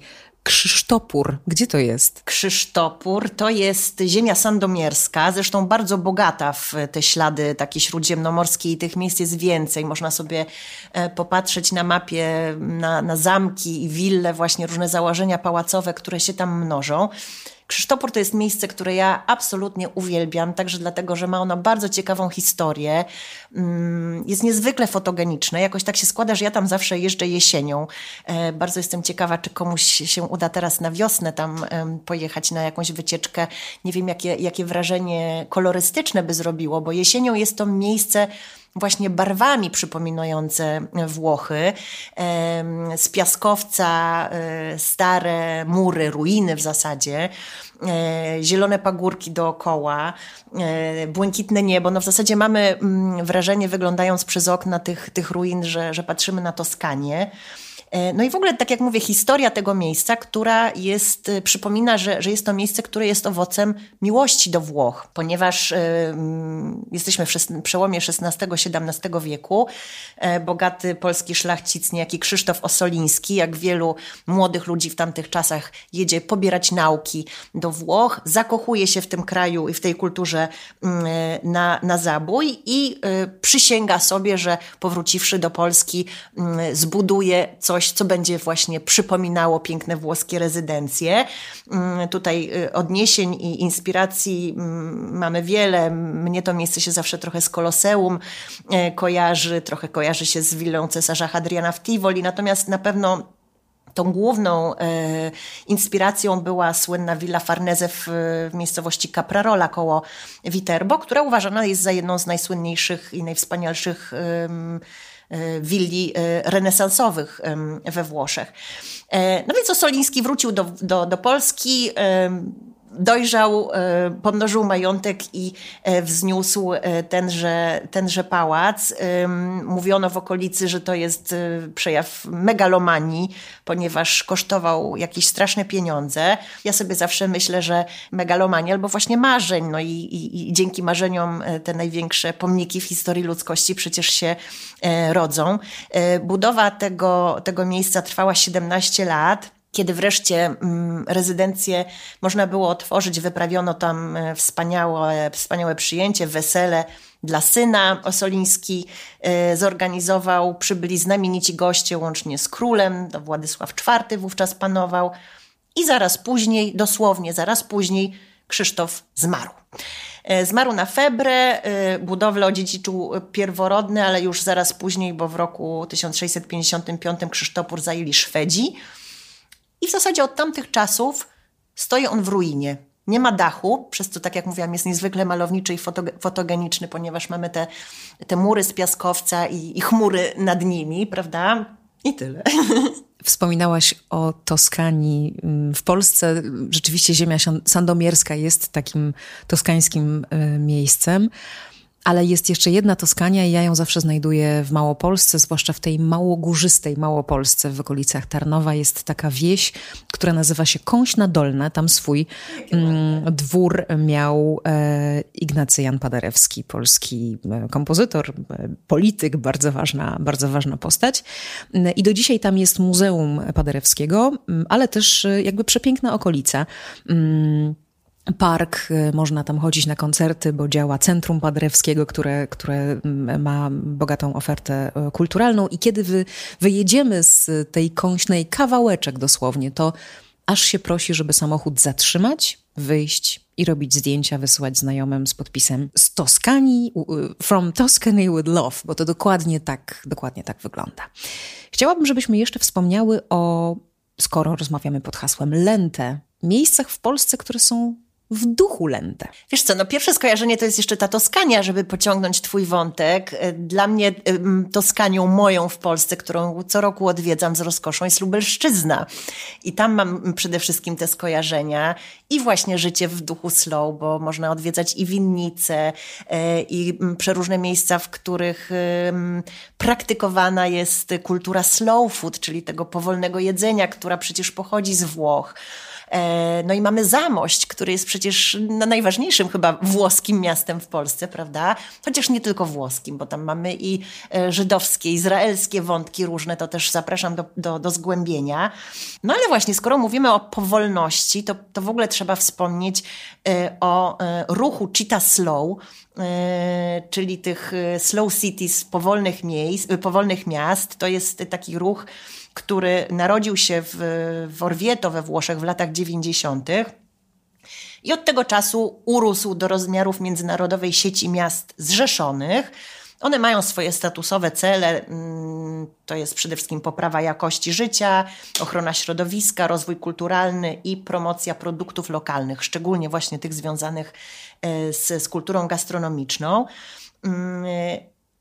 Krzysztopór. 0.50 1.38
Gdzie 1.48 1.68
to 1.68 1.78
jest? 1.78 2.22
Krzysztopór 2.26 3.30
to 3.30 3.50
jest 3.50 4.02
ziemia 4.02 4.36
sandomierska, 4.36 5.32
zresztą 5.32 5.68
bardzo 5.68 5.98
bogata 5.98 6.54
w 6.54 6.74
te 6.92 7.02
ślady 7.02 7.56
takie 7.56 7.80
śródziemnomorskie 7.80 8.72
i 8.72 8.78
tych 8.78 8.96
miejsc 8.96 9.20
jest 9.20 9.38
więcej. 9.38 9.86
Można 9.86 10.12
sobie 10.12 10.46
e, 10.94 11.10
popatrzeć 11.10 11.72
na 11.72 11.84
mapie 11.84 12.56
na, 12.60 13.02
na 13.02 13.16
zamki 13.16 13.84
i 13.84 13.90
wille, 13.90 14.34
właśnie 14.34 14.68
różne 14.68 14.90
założenia 14.90 15.38
pałacowe, 15.38 15.94
które 15.94 16.20
się 16.20 16.34
tam 16.34 16.66
mnożą. 16.66 17.10
Krzysztopór 17.70 18.12
to 18.12 18.20
jest 18.20 18.34
miejsce, 18.34 18.68
które 18.68 18.96
ja 18.96 19.24
absolutnie 19.28 19.90
uwielbiam, 19.90 20.54
także 20.54 20.80
dlatego, 20.80 21.16
że 21.16 21.28
ma 21.28 21.42
ono 21.42 21.58
bardzo 21.58 21.90
ciekawą 21.90 22.30
historię. 22.30 23.06
Mm, 23.56 24.24
jest 24.28 24.44
niezwykle 24.44 24.88
fotogeniczne. 24.88 25.62
Jakoś 25.62 25.84
tak 25.84 25.98
się 25.98 26.06
składa, 26.06 26.36
że 26.36 26.46
ja 26.46 26.52
tam 26.52 26.68
zawsze 26.68 27.00
jeżdżę 27.00 27.28
jesienią. 27.28 27.88
E, 28.26 28.54
bardzo 28.54 28.80
jestem 28.80 29.04
ciekawa, 29.04 29.38
czy 29.38 29.50
komuś 29.50 29.82
się 29.84 30.24
uda 30.24 30.50
teraz 30.50 30.82
na 30.82 30.92
wiosnę 30.92 31.34
tam 31.34 31.66
pojechać 32.06 32.52
na 32.52 32.62
jakąś 32.62 32.92
wycieczkę. 32.92 33.48
Nie 33.86 33.92
wiem, 33.92 34.08
jakie, 34.08 34.36
jakie 34.36 34.66
wrażenie 34.66 35.46
kolorystyczne 35.50 36.24
by 36.24 36.34
zrobiło, 36.34 36.82
bo 36.82 36.92
jesienią 36.92 37.34
jest 37.34 37.58
to 37.58 37.66
miejsce 37.66 38.28
właśnie 38.76 39.10
barwami 39.10 39.70
przypominające 39.70 40.82
Włochy. 41.08 41.74
Z 42.96 43.10
piaskowca 43.10 44.30
e, 44.32 44.80
stare 44.80 45.66
mury, 45.66 46.12
ruiny 46.12 46.56
w 46.56 46.62
zasadzie, 46.62 47.30
e, 47.88 48.38
zielone 48.44 48.80
pagórki 48.80 49.32
dookoła, 49.32 50.14
e, 50.60 51.08
błękitne 51.08 51.64
niebo. 51.64 51.92
No 51.92 52.02
w 52.02 52.06
zasadzie 52.06 52.36
mamy 52.36 52.60
mm, 52.60 53.26
wrażenie, 53.26 53.68
wyglądając 53.68 54.26
przez 54.26 54.48
okna 54.48 54.80
tych, 54.80 55.10
tych 55.10 55.32
ruin, 55.32 55.64
że, 55.64 55.94
że 55.94 56.04
patrzymy 56.04 56.42
na 56.42 56.52
Toskanię. 56.52 57.32
E, 57.92 58.14
no 58.14 58.24
i 58.24 58.30
w 58.30 58.36
ogóle, 58.36 58.54
tak 58.54 58.72
jak 58.72 58.80
mówię, 58.80 59.00
historia 59.00 59.52
tego 59.52 59.76
miejsca, 59.76 60.16
która 60.16 60.72
jest, 60.76 61.30
e, 61.30 61.42
przypomina, 61.42 61.98
że, 61.98 62.22
że 62.22 62.32
jest 62.32 62.46
to 62.46 62.54
miejsce, 62.54 62.84
które 62.84 63.08
jest 63.08 63.28
owocem 63.28 63.76
miłości 64.02 64.50
do 64.50 64.62
Włoch, 64.62 65.08
ponieważ 65.14 65.72
y, 65.72 65.78
jesteśmy 66.92 67.26
w 67.26 67.62
przełomie 67.64 68.00
XVI-XVII 68.08 69.12
wieku. 69.22 69.68
bogaty 70.46 70.96
polski 70.96 71.36
szlachcic, 71.36 71.92
niejaki 71.92 72.20
Krzysztof 72.20 72.64
Osoliński, 72.64 73.36
jak 73.36 73.56
wielu 73.58 73.96
młodych 74.28 74.68
ludzi 74.68 74.90
w 74.90 74.96
tamtych 74.96 75.30
czasach, 75.30 75.72
jedzie 75.94 76.22
pobierać 76.22 76.72
nauki 76.72 77.26
do 77.56 77.72
Włoch, 77.72 78.22
zakochuje 78.26 78.88
się 78.88 79.02
w 79.02 79.08
tym 79.08 79.24
kraju 79.24 79.70
i 79.70 79.74
w 79.74 79.82
tej 79.82 79.96
kulturze 79.96 80.48
na, 81.44 81.80
na 81.84 81.98
zabój 81.98 82.60
i 82.66 83.02
przysięga 83.42 84.00
sobie, 84.00 84.38
że 84.38 84.58
powróciwszy 84.80 85.40
do 85.40 85.50
Polski, 85.50 86.06
zbuduje 86.74 87.56
coś, 87.60 87.79
coś, 87.80 87.92
co 87.92 88.06
będzie 88.06 88.38
właśnie 88.38 88.80
przypominało 88.80 89.60
piękne 89.60 89.98
włoskie 89.98 90.40
rezydencje. 90.40 91.26
Mm, 91.72 92.08
tutaj 92.10 92.50
y, 92.66 92.74
odniesień 92.74 93.34
i 93.34 93.62
inspiracji 93.62 94.54
mm, 94.58 95.18
mamy 95.18 95.44
wiele. 95.44 95.92
Mnie 95.92 96.42
to 96.42 96.54
miejsce 96.54 96.82
się 96.82 96.92
zawsze 96.92 97.18
trochę 97.18 97.42
z 97.42 97.50
Koloseum 97.50 98.20
e, 98.70 98.92
kojarzy, 98.92 99.62
trochę 99.62 99.88
kojarzy 99.88 100.26
się 100.26 100.42
z 100.42 100.56
willą 100.56 100.88
cesarza 100.88 101.28
Hadriana 101.28 101.72
w 101.72 101.84
Tivoli, 101.84 102.24
natomiast 102.24 102.68
na 102.68 102.78
pewno 102.78 103.24
Tą 103.94 104.12
główną 104.12 104.76
e, 104.76 105.32
inspiracją 105.68 106.42
była 106.42 106.74
słynna 106.74 107.16
Villa 107.16 107.40
Farnese 107.40 107.88
w, 107.88 108.04
w, 108.08 108.54
miejscowości 108.54 109.10
Caprarola 109.10 109.68
koło 109.68 110.02
Viterbo, 110.46 111.00
która 111.00 111.22
uważana 111.22 111.66
jest 111.66 111.82
za 111.82 111.92
jedną 111.92 112.20
z 112.20 112.28
najsłynniejszych 112.28 113.14
i 113.14 113.24
najwspanialszych 113.24 114.14
e, 114.14 114.50
willi 115.62 116.14
e, 116.16 116.42
renesansowych 116.50 117.42
we 117.86 118.04
Włoszech. 118.04 118.54
E, 119.10 119.48
no 119.48 119.54
więc 119.56 119.70
Osoliński 119.70 120.22
wrócił 120.22 120.52
do, 120.52 120.64
do, 120.82 121.06
do 121.06 121.18
Polski 121.18 121.90
dojrzał, 122.92 123.72
e, 123.74 124.12
pomnożył 124.22 124.64
majątek 124.64 125.36
i 125.36 125.54
e, 125.84 126.02
wzniósł 126.02 126.74
e, 126.74 127.04
tenże, 127.04 127.88
tenże 127.92 128.24
pałac. 128.24 128.94
Mówiono 129.64 130.10
w 130.10 130.18
okolicy, 130.18 130.68
że 130.68 130.82
to 130.82 130.94
jest 130.94 131.36
przejaw 131.76 132.26
megalomanii, 132.26 133.30
ponieważ 133.66 134.24
kosztował 134.24 134.98
jakieś 134.98 135.28
straszne 135.28 135.66
pieniądze. 135.66 136.38
Ja 136.66 136.74
sobie 136.74 136.96
zawsze 136.96 137.28
myślę, 137.28 137.62
że 137.62 137.86
megalomania 138.12 138.74
albo 138.74 138.88
właśnie 138.88 139.18
marzeń, 139.18 139.66
no 139.66 139.80
i, 139.80 139.88
i, 139.88 140.50
i 140.50 140.54
dzięki 140.54 140.84
marzeniom 140.84 141.44
te 141.64 141.74
największe 141.74 142.34
pomniki 142.34 142.82
w 142.82 142.84
historii 142.84 143.24
ludzkości 143.24 143.76
przecież 143.76 144.08
się 144.08 144.36
rodzą. 145.12 145.60
Budowa 146.24 146.72
tego, 146.72 147.42
tego 147.44 147.66
miejsca 147.66 148.02
trwała 148.02 148.36
17 148.36 149.06
lat. 149.06 149.59
Kiedy 149.72 149.94
wreszcie 149.94 150.46
mm, 150.46 151.06
rezydencję 151.08 151.86
można 152.22 152.48
było 152.48 152.70
otworzyć, 152.70 153.20
wyprawiono 153.20 153.74
tam 153.74 154.18
e, 154.18 154.36
wspaniałe, 154.36 155.32
wspaniałe 155.34 155.76
przyjęcie, 155.76 156.28
wesele 156.28 156.86
dla 157.24 157.42
syna. 157.42 158.02
Osoliński 158.04 158.86
e, 159.22 159.58
zorganizował, 159.58 160.56
przybyli 160.56 160.98
znamienici 160.98 161.56
goście 161.56 161.98
łącznie 161.98 162.38
z 162.38 162.50
królem, 162.50 163.12
to 163.12 163.20
Władysław 163.20 163.74
IV 164.10 164.18
wówczas 164.18 164.56
panował. 164.56 165.12
I 165.76 165.86
zaraz 165.86 166.18
później, 166.18 166.76
dosłownie 166.76 167.34
zaraz 167.34 167.64
później, 167.64 168.14
Krzysztof 168.48 169.04
zmarł. 169.16 169.52
E, 170.24 170.46
zmarł 170.46 170.74
na 170.74 170.86
febrę, 170.86 171.62
budowlę 172.02 172.46
odziedziczył 172.46 173.12
pierworodny, 173.32 174.06
ale 174.06 174.22
już 174.22 174.42
zaraz 174.42 174.74
później, 174.74 175.14
bo 175.14 175.28
w 175.28 175.36
roku 175.36 175.86
1655 175.90 177.20
Krzysztopór 177.32 177.82
zajęli 177.82 178.14
Szwedzi. 178.14 178.76
I 179.82 179.88
w 179.88 179.92
zasadzie 179.92 180.24
od 180.24 180.36
tamtych 180.36 180.72
czasów 180.72 181.28
stoi 181.76 182.08
on 182.08 182.24
w 182.24 182.28
ruinie. 182.28 182.78
Nie 183.08 183.20
ma 183.20 183.32
dachu, 183.32 183.88
przez 183.92 184.10
co, 184.10 184.20
tak 184.20 184.36
jak 184.36 184.46
mówiłam, 184.46 184.74
jest 184.74 184.86
niezwykle 184.86 185.26
malowniczy 185.26 185.74
i 185.74 185.78
fotogeniczny, 186.20 186.88
ponieważ 186.88 187.30
mamy 187.30 187.50
te, 187.50 187.68
te 188.28 188.36
mury 188.36 188.64
z 188.64 188.74
piaskowca 188.74 189.48
i, 189.48 189.78
i 189.78 189.82
chmury 189.82 190.34
nad 190.38 190.66
nimi, 190.66 191.08
prawda? 191.08 191.66
I 192.04 192.16
tyle. 192.16 192.44
Wspominałaś 193.24 193.96
o 194.10 194.34
Toskanii. 194.46 195.36
Mm, 195.44 195.74
w 195.74 195.84
Polsce 195.84 196.42
rzeczywiście 196.70 197.14
ziemia 197.14 197.38
sandomierska 197.66 198.36
jest 198.36 198.72
takim 198.72 199.14
toskańskim 199.48 200.26
y, 200.56 200.60
miejscem. 200.60 201.30
Ale 202.10 202.26
jest 202.26 202.50
jeszcze 202.50 202.72
jedna 202.72 202.96
Toskania 202.96 203.46
i 203.46 203.52
ja 203.52 203.64
ją 203.64 203.76
zawsze 203.76 204.02
znajduję 204.02 204.64
w 204.64 204.72
Małopolsce, 204.72 205.40
zwłaszcza 205.40 205.74
w 205.74 205.80
tej 205.80 206.00
małogórzystej 206.00 206.98
Małopolsce 206.98 207.70
w 207.70 207.80
okolicach 207.80 208.26
Tarnowa. 208.26 208.74
Jest 208.74 209.04
taka 209.04 209.32
wieś, 209.32 209.74
która 210.14 210.34
nazywa 210.34 210.66
się 210.66 210.80
Kąśna 210.80 211.28
Dolna. 211.28 211.70
Tam 211.70 211.90
swój 211.90 212.26
mm, 212.72 213.36
dwór 213.36 213.86
miał 213.98 214.62
e, 214.66 215.24
Ignacy 215.34 215.82
Jan 215.82 216.00
Paderewski, 216.00 216.64
polski 216.64 217.38
e, 217.52 217.68
kompozytor, 217.70 218.34
e, 218.52 218.70
polityk, 218.88 219.38
bardzo 219.38 219.72
ważna, 219.72 220.18
bardzo 220.20 220.50
ważna 220.50 220.78
postać. 220.78 221.24
I 221.96 222.04
do 222.04 222.14
dzisiaj 222.14 222.40
tam 222.40 222.58
jest 222.58 222.80
Muzeum 222.80 223.42
Paderewskiego, 223.54 224.32
ale 224.70 224.88
też 224.88 225.26
e, 225.26 225.42
jakby 225.42 225.64
przepiękna 225.64 226.14
okolica. 226.14 226.66
Mm, 227.10 227.76
park, 228.38 228.88
y, 228.92 229.12
można 229.14 229.44
tam 229.44 229.60
chodzić 229.60 229.86
na 229.86 229.96
koncerty, 229.96 230.54
bo 230.54 230.68
działa 230.68 230.98
Centrum 230.98 231.40
Padrewskiego, 231.40 232.06
które, 232.06 232.48
które 232.48 232.76
mm, 232.76 233.42
ma 233.42 233.70
bogatą 233.72 234.34
ofertę 234.34 234.92
y, 235.08 235.12
kulturalną. 235.12 235.68
I 235.68 235.80
kiedy 235.80 236.04
wy, 236.04 236.26
wyjedziemy 236.62 237.24
z 237.24 237.50
tej 237.72 237.92
kąśnej 237.92 238.46
kawałeczek 238.46 239.20
dosłownie, 239.20 239.72
to 239.72 239.94
aż 240.46 240.62
się 240.62 240.80
prosi, 240.80 241.14
żeby 241.14 241.34
samochód 241.34 241.82
zatrzymać, 241.82 242.60
wyjść 242.78 243.46
i 243.58 243.66
robić 243.66 243.94
zdjęcia, 243.94 244.38
wysyłać 244.38 244.78
znajomym 244.78 245.28
z 245.28 245.34
podpisem 245.34 245.90
z 245.98 246.14
Toskanii, 246.14 246.94
from 247.44 247.74
Tuscany 247.74 248.22
with 248.22 248.48
love, 248.48 248.76
bo 248.86 248.96
to 248.96 249.06
dokładnie 249.06 249.60
tak, 249.60 250.02
dokładnie 250.06 250.44
tak 250.44 250.62
wygląda. 250.62 251.10
Chciałabym, 251.72 252.06
żebyśmy 252.06 252.38
jeszcze 252.38 252.60
wspomniały 252.60 253.22
o, 253.30 253.76
skoro 254.22 254.56
rozmawiamy 254.56 255.02
pod 255.02 255.16
hasłem 255.16 255.54
Lente, 255.54 256.20
miejscach 256.44 256.90
w 256.90 257.00
Polsce, 257.00 257.38
które 257.38 257.60
są 257.60 257.96
w 258.32 258.46
duchu 258.46 258.88
Lente. 258.88 259.28
Wiesz 259.52 259.64
co, 259.64 259.76
no 259.76 259.86
pierwsze 259.86 260.14
skojarzenie 260.14 260.58
to 260.58 260.66
jest 260.66 260.78
jeszcze 260.78 260.98
ta 260.98 261.08
Toskania, 261.08 261.64
żeby 261.64 261.84
pociągnąć 261.84 262.42
twój 262.42 262.66
wątek. 262.66 263.36
E, 263.40 263.54
dla 263.54 263.88
mnie 263.88 264.12
Toskanią 264.72 265.28
moją 265.28 265.70
w 265.70 265.78
Polsce, 265.78 266.18
którą 266.18 266.64
co 266.64 266.82
roku 266.82 267.08
odwiedzam 267.08 267.56
z 267.56 267.62
rozkoszą 267.62 268.06
jest 268.06 268.22
Lubelszczyzna. 268.22 269.06
I 269.64 269.74
tam 269.74 269.94
mam 269.94 270.34
przede 270.34 270.60
wszystkim 270.60 270.96
te 270.96 271.08
skojarzenia 271.08 271.96
i 272.30 272.40
właśnie 272.40 272.78
życie 272.78 273.08
w 273.08 273.22
duchu 273.22 273.50
slow, 273.50 274.00
bo 274.00 274.20
można 274.20 274.52
odwiedzać 274.52 274.96
i 274.96 275.06
winnice, 275.06 275.94
e, 276.28 276.62
i 276.62 277.00
przeróżne 277.18 277.58
miejsca, 277.58 278.00
w 278.00 278.10
których 278.10 278.70
praktykowana 279.78 280.68
jest 280.68 281.14
kultura 281.24 281.64
slow 281.64 282.14
food, 282.14 282.40
czyli 282.40 282.64
tego 282.64 282.86
powolnego 282.86 283.40
jedzenia, 283.40 283.88
która 283.88 284.18
przecież 284.18 284.52
pochodzi 284.52 284.96
z 284.96 285.04
Włoch. 285.04 285.56
E, 286.12 286.64
no 286.64 286.74
i 286.74 286.82
mamy 286.82 287.06
Zamość, 287.06 287.66
który 287.66 287.92
jest 287.92 288.06
przecież 288.06 288.58
najważniejszym 288.70 289.50
chyba 289.50 289.78
włoskim 289.82 290.42
miastem 290.42 290.80
w 290.80 290.88
Polsce, 290.88 291.28
prawda? 291.28 291.76
Chociaż 292.06 292.30
nie 292.30 292.42
tylko 292.42 292.66
włoskim, 292.66 293.18
bo 293.18 293.26
tam 293.26 293.44
mamy 293.44 293.76
i 293.76 294.00
e, 294.36 294.52
żydowskie, 294.52 295.12
izraelskie 295.12 295.82
wątki 295.82 296.26
różne, 296.26 296.58
to 296.58 296.68
też 296.68 296.92
zapraszam 296.92 297.36
do, 297.36 297.46
do, 297.58 297.80
do 297.80 297.92
zgłębienia. 297.92 298.72
No 299.24 299.34
ale 299.34 299.48
właśnie, 299.48 299.74
skoro 299.74 299.98
mówimy 299.98 300.34
o 300.34 300.40
powolności, 300.40 301.44
to, 301.44 301.56
to 301.74 301.82
w 301.82 301.90
ogóle 301.90 302.08
trzeba 302.08 302.36
wspomnieć 302.36 303.04
e, 303.48 303.78
o 303.80 304.18
ruchu 304.48 304.90
Cheetah 304.98 305.24
Slow, 305.24 305.78
czyli 307.10 307.38
tych 307.38 307.72
slow 307.98 308.36
cities, 308.36 308.86
powolnych 308.86 309.44
miejsc, 309.44 309.88
powolnych 310.02 310.48
miast. 310.48 310.98
To 310.98 311.08
jest 311.08 311.44
taki 311.50 311.80
ruch, 311.80 312.06
który 312.60 313.08
narodził 313.10 313.58
się 313.58 313.82
w, 313.86 313.96
w 314.58 314.64
Orvieto 314.64 315.12
we 315.12 315.22
Włoszech 315.22 315.60
w 315.60 315.64
latach 315.64 315.92
90. 315.92 316.70
I 318.04 318.14
od 318.14 318.26
tego 318.26 318.46
czasu 318.46 319.02
urósł 319.06 319.56
do 319.56 319.68
rozmiarów 319.68 320.20
międzynarodowej 320.20 320.94
sieci 320.94 321.30
miast 321.30 321.74
zrzeszonych. 321.78 322.72
One 323.22 323.40
mają 323.40 323.62
swoje 323.62 323.92
statusowe 323.92 324.52
cele, 324.52 325.06
mm, 325.06 325.88
to 326.06 326.16
jest 326.16 326.36
przede 326.36 326.56
wszystkim 326.56 326.82
poprawa 326.82 327.22
jakości 327.22 327.74
życia, 327.74 328.26
ochrona 328.60 328.94
środowiska, 328.94 329.68
rozwój 329.68 329.96
kulturalny 329.96 330.74
i 330.84 330.98
promocja 330.98 331.56
produktów 331.56 332.10
lokalnych, 332.10 332.64
szczególnie 332.64 333.10
właśnie 333.10 333.40
tych 333.40 333.54
związanych 333.54 334.14
e, 334.62 334.94
z, 334.94 335.24
z 335.24 335.30
kulturą 335.30 335.68
gastronomiczną. 335.68 336.66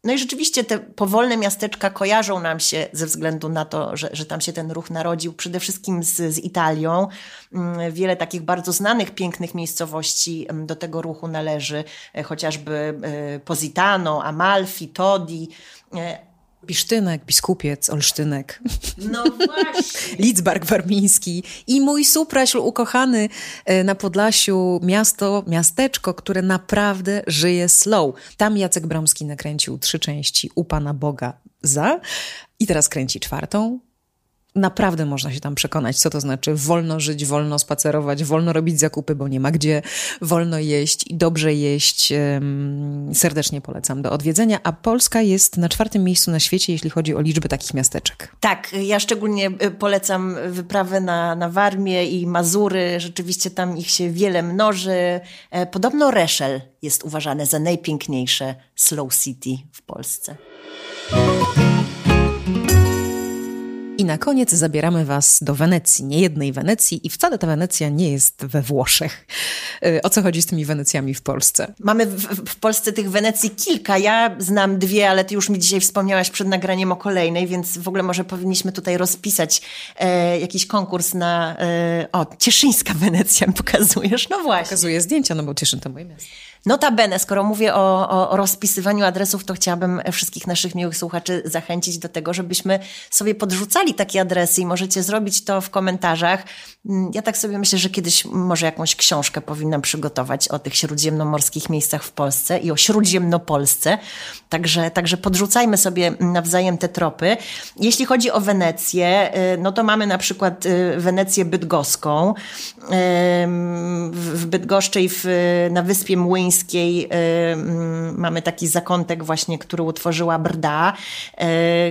No 0.05 0.13
i 0.13 0.19
rzeczywiście 0.19 0.65
te 0.65 0.79
powolne 0.79 1.37
miasteczka 1.37 1.91
kojarzą 1.91 2.41
nam 2.41 2.61
się 2.61 2.89
ze 2.93 3.07
względu 3.07 3.49
na 3.49 3.65
to, 3.65 3.97
że, 3.97 4.11
że 4.13 4.27
tam 4.27 4.41
się 4.41 4.53
ten 4.53 4.71
ruch 4.71 4.91
narodził, 4.91 5.33
przede 5.33 5.61
wszystkim 5.61 6.03
z, 6.03 6.15
z 6.15 6.39
Italią. 6.39 7.09
Mm, 7.53 7.93
wiele 7.93 8.17
takich 8.17 8.43
bardzo 8.43 8.73
znanych, 8.73 9.11
pięknych 9.11 9.55
miejscowości 9.55 10.47
mm, 10.49 10.67
do 10.67 10.77
tego 10.77 11.03
ruchu 11.03 11.29
należy, 11.29 11.85
e, 12.15 12.23
chociażby 12.23 12.99
e, 13.03 13.41
Positano, 13.41 14.25
Amalfi, 14.25 14.89
Todi, 14.89 15.49
e, 15.95 16.28
Bisztynek, 16.69 17.25
Biskupiec, 17.25 17.91
Olsztynek. 17.91 18.63
No 18.99 19.25
właśnie. 19.47 20.17
Lidzbark 20.25 20.65
Warmiński 20.65 21.43
i 21.67 21.81
mój 21.81 22.05
supraśl 22.05 22.59
ukochany 22.59 23.29
e, 23.65 23.85
na 23.85 23.95
Podlasiu, 23.95 24.81
miasto, 24.83 25.45
miasteczko, 25.47 26.15
które 26.15 26.43
naprawdę 26.43 27.23
żyje 27.27 27.69
slow. 27.69 28.15
Tam 28.37 28.57
Jacek 28.57 28.87
Bromski 28.87 29.25
nakręcił 29.25 29.79
trzy 29.79 29.99
części 29.99 30.51
U 30.55 30.65
Pana 30.65 30.95
Boga 30.95 31.33
za 31.63 32.01
i 32.61 32.67
teraz 32.67 32.89
kręci 32.89 33.21
czwartą 33.21 33.81
naprawdę 34.55 35.07
można 35.07 35.33
się 35.33 35.41
tam 35.41 35.55
przekonać, 35.55 35.99
co 35.99 36.11
to 36.11 36.21
znaczy 36.21 36.55
wolno 36.55 37.01
żyć, 37.01 37.27
wolno 37.27 37.59
spacerować, 37.59 38.25
wolno 38.25 38.53
robić 38.53 38.81
zakupy, 38.81 39.15
bo 39.15 39.29
nie 39.29 39.41
ma 39.41 39.51
gdzie, 39.51 39.83
wolno 40.23 40.59
jeść 40.59 41.07
i 41.07 41.15
dobrze 41.15 41.55
jeść. 41.55 42.13
Serdecznie 43.13 43.61
polecam 43.61 44.03
do 44.03 44.13
odwiedzenia, 44.13 44.59
a 44.63 44.73
Polska 44.73 45.23
jest 45.23 45.57
na 45.57 45.69
czwartym 45.69 46.05
miejscu 46.05 46.31
na 46.31 46.41
świecie, 46.41 46.73
jeśli 46.73 46.91
chodzi 46.91 47.15
o 47.15 47.21
liczbę 47.21 47.49
takich 47.49 47.75
miasteczek. 47.75 48.37
Tak, 48.41 48.73
ja 48.73 49.01
szczególnie 49.01 49.51
y, 49.63 49.71
polecam 49.71 50.37
wyprawę 50.49 51.01
na, 51.01 51.35
na 51.35 51.49
Warmię 51.49 52.05
i 52.07 52.27
Mazury, 52.27 53.01
rzeczywiście 53.01 53.51
tam 53.51 53.77
ich 53.77 53.91
się 53.91 54.11
wiele 54.11 54.43
mnoży. 54.43 55.21
E, 55.51 55.67
podobno 55.67 56.11
Reszel 56.11 56.61
jest 56.83 57.05
uważane 57.05 57.47
za 57.47 57.59
najpiękniejsze 57.59 58.55
slow 58.77 59.17
city 59.17 59.51
w 59.73 59.83
Polsce. 59.83 60.37
I 63.99 64.05
na 64.05 64.19
koniec 64.19 64.51
zabieramy 64.51 65.05
Was 65.05 65.39
do 65.43 65.55
Wenecji, 65.55 66.05
nie 66.05 66.21
jednej 66.21 66.53
Wenecji 66.53 67.07
i 67.07 67.11
wcale 67.11 67.39
ta 67.39 67.47
Wenecja 67.47 67.89
nie 67.89 68.13
jest 68.13 68.47
we 68.47 68.63
Włoszech. 68.63 69.27
Y, 69.87 70.03
o 70.03 70.11
co 70.11 70.23
chodzi 70.23 70.43
z 70.43 70.47
tymi 70.47 70.65
Wenecjami 70.65 71.15
w 71.15 71.23
Polsce? 71.23 71.75
Mamy 71.81 72.07
w, 72.07 72.51
w, 72.51 72.57
Polsce 72.57 72.93
tych 72.93 73.11
Wenecji 73.11 73.51
kilka. 73.51 73.99
Ja 73.99 74.37
znam 74.39 74.79
dwie, 74.79 75.11
ale 75.11 75.25
ty 75.25 75.35
już 75.35 75.49
mi 75.49 75.59
dzisiaj 75.59 75.81
wspomniałaś 75.81 76.31
przed 76.31 76.49
nagraniem 76.49 76.93
o 76.93 76.97
kolejnej, 76.97 77.47
więc 77.47 77.79
w 77.79 77.89
ogóle 77.89 78.03
może 78.03 78.25
powinniśmy 78.25 78.73
tutaj 78.73 78.97
rozpisać 78.97 79.63
e, 79.97 80.41
jakiś 80.41 80.67
konkurs 80.67 81.15
na... 81.15 81.57
E, 81.59 82.09
o, 82.13 82.27
Cieszyńska 82.39 82.95
Wenecja 83.05 83.53
pokazujesz, 83.53 84.29
no 84.29 84.43
właśnie. 84.43 84.65
Pokazuję 84.65 85.01
zdjęcia, 85.01 85.35
no 85.35 85.43
bo 85.43 85.55
Cieszyn 85.55 85.81
to 85.81 85.91
moje 85.91 86.05
miasto. 86.05 86.29
Notabene, 86.67 87.19
skoro 87.19 87.45
mówię 87.45 87.75
o, 87.75 88.11
o, 88.11 88.31
o, 88.31 88.37
rozpisywaniu 88.37 89.05
adresów, 89.05 89.45
to 89.45 89.55
chciałabym 89.55 90.03
wszystkich 90.13 90.47
naszych 90.47 90.75
miłych 90.75 90.97
słuchaczy 90.97 91.43
zachęcić 91.45 91.99
do 91.99 92.09
tego, 92.09 92.35
żebyśmy 92.35 92.79
sobie 93.11 93.35
podrzucali 93.35 93.88
takie 93.95 94.21
adresy 94.21 94.61
i 94.61 94.67
możecie 94.67 95.03
zrobić 95.03 95.45
to 95.45 95.61
w 95.61 95.71
komentarzach. 95.71 96.45
Mm, 96.87 97.11
ja 97.15 97.23
tak 97.23 97.39
sobie 97.39 97.59
myślę, 97.59 97.79
że 97.79 97.91
kiedyś 97.91 98.25
może 98.25 98.67
jakąś 98.67 98.97
książkę 98.97 99.41
powinnam 99.41 99.83
przygotować 99.83 100.49
o 100.49 100.59
tych 100.59 100.77
śródziemnomorskich 100.77 101.71
miejscach 101.71 102.05
w 102.05 102.13
Polsce 102.13 102.59
i 102.59 102.71
o 102.71 102.77
śródziemnopolsce. 102.77 103.99
Także, 104.49 104.91
także 104.91 105.17
podrzucajmy 105.17 105.77
sobie 105.77 106.13
nawzajem 106.21 106.79
te 106.79 106.89
tropy. 106.89 107.37
Jeśli 107.81 108.05
chodzi 108.05 108.31
o 108.31 108.41
Wenecję, 108.41 109.33
y, 109.55 109.59
no 109.59 109.73
to 109.73 109.85
mamy 109.85 110.07
na 110.07 110.19
przykład 110.19 110.67
y, 110.67 110.95
Wenecję 110.97 111.45
bydgoską. 111.45 112.35
W 114.13 114.47
Bydgoszczy 114.47 115.01
i 115.01 115.09
w, 115.09 115.25
na 115.71 115.83
wyspie 115.83 116.17
Młyńskiej 116.17 117.05
y, 117.05 117.09
mm, 117.53 118.19
mamy 118.19 118.43
taki 118.43 118.69
zakątek 118.69 119.25
właśnie, 119.25 119.59
który 119.59 119.83
utworzyła 119.83 120.39
Brda. 120.39 120.93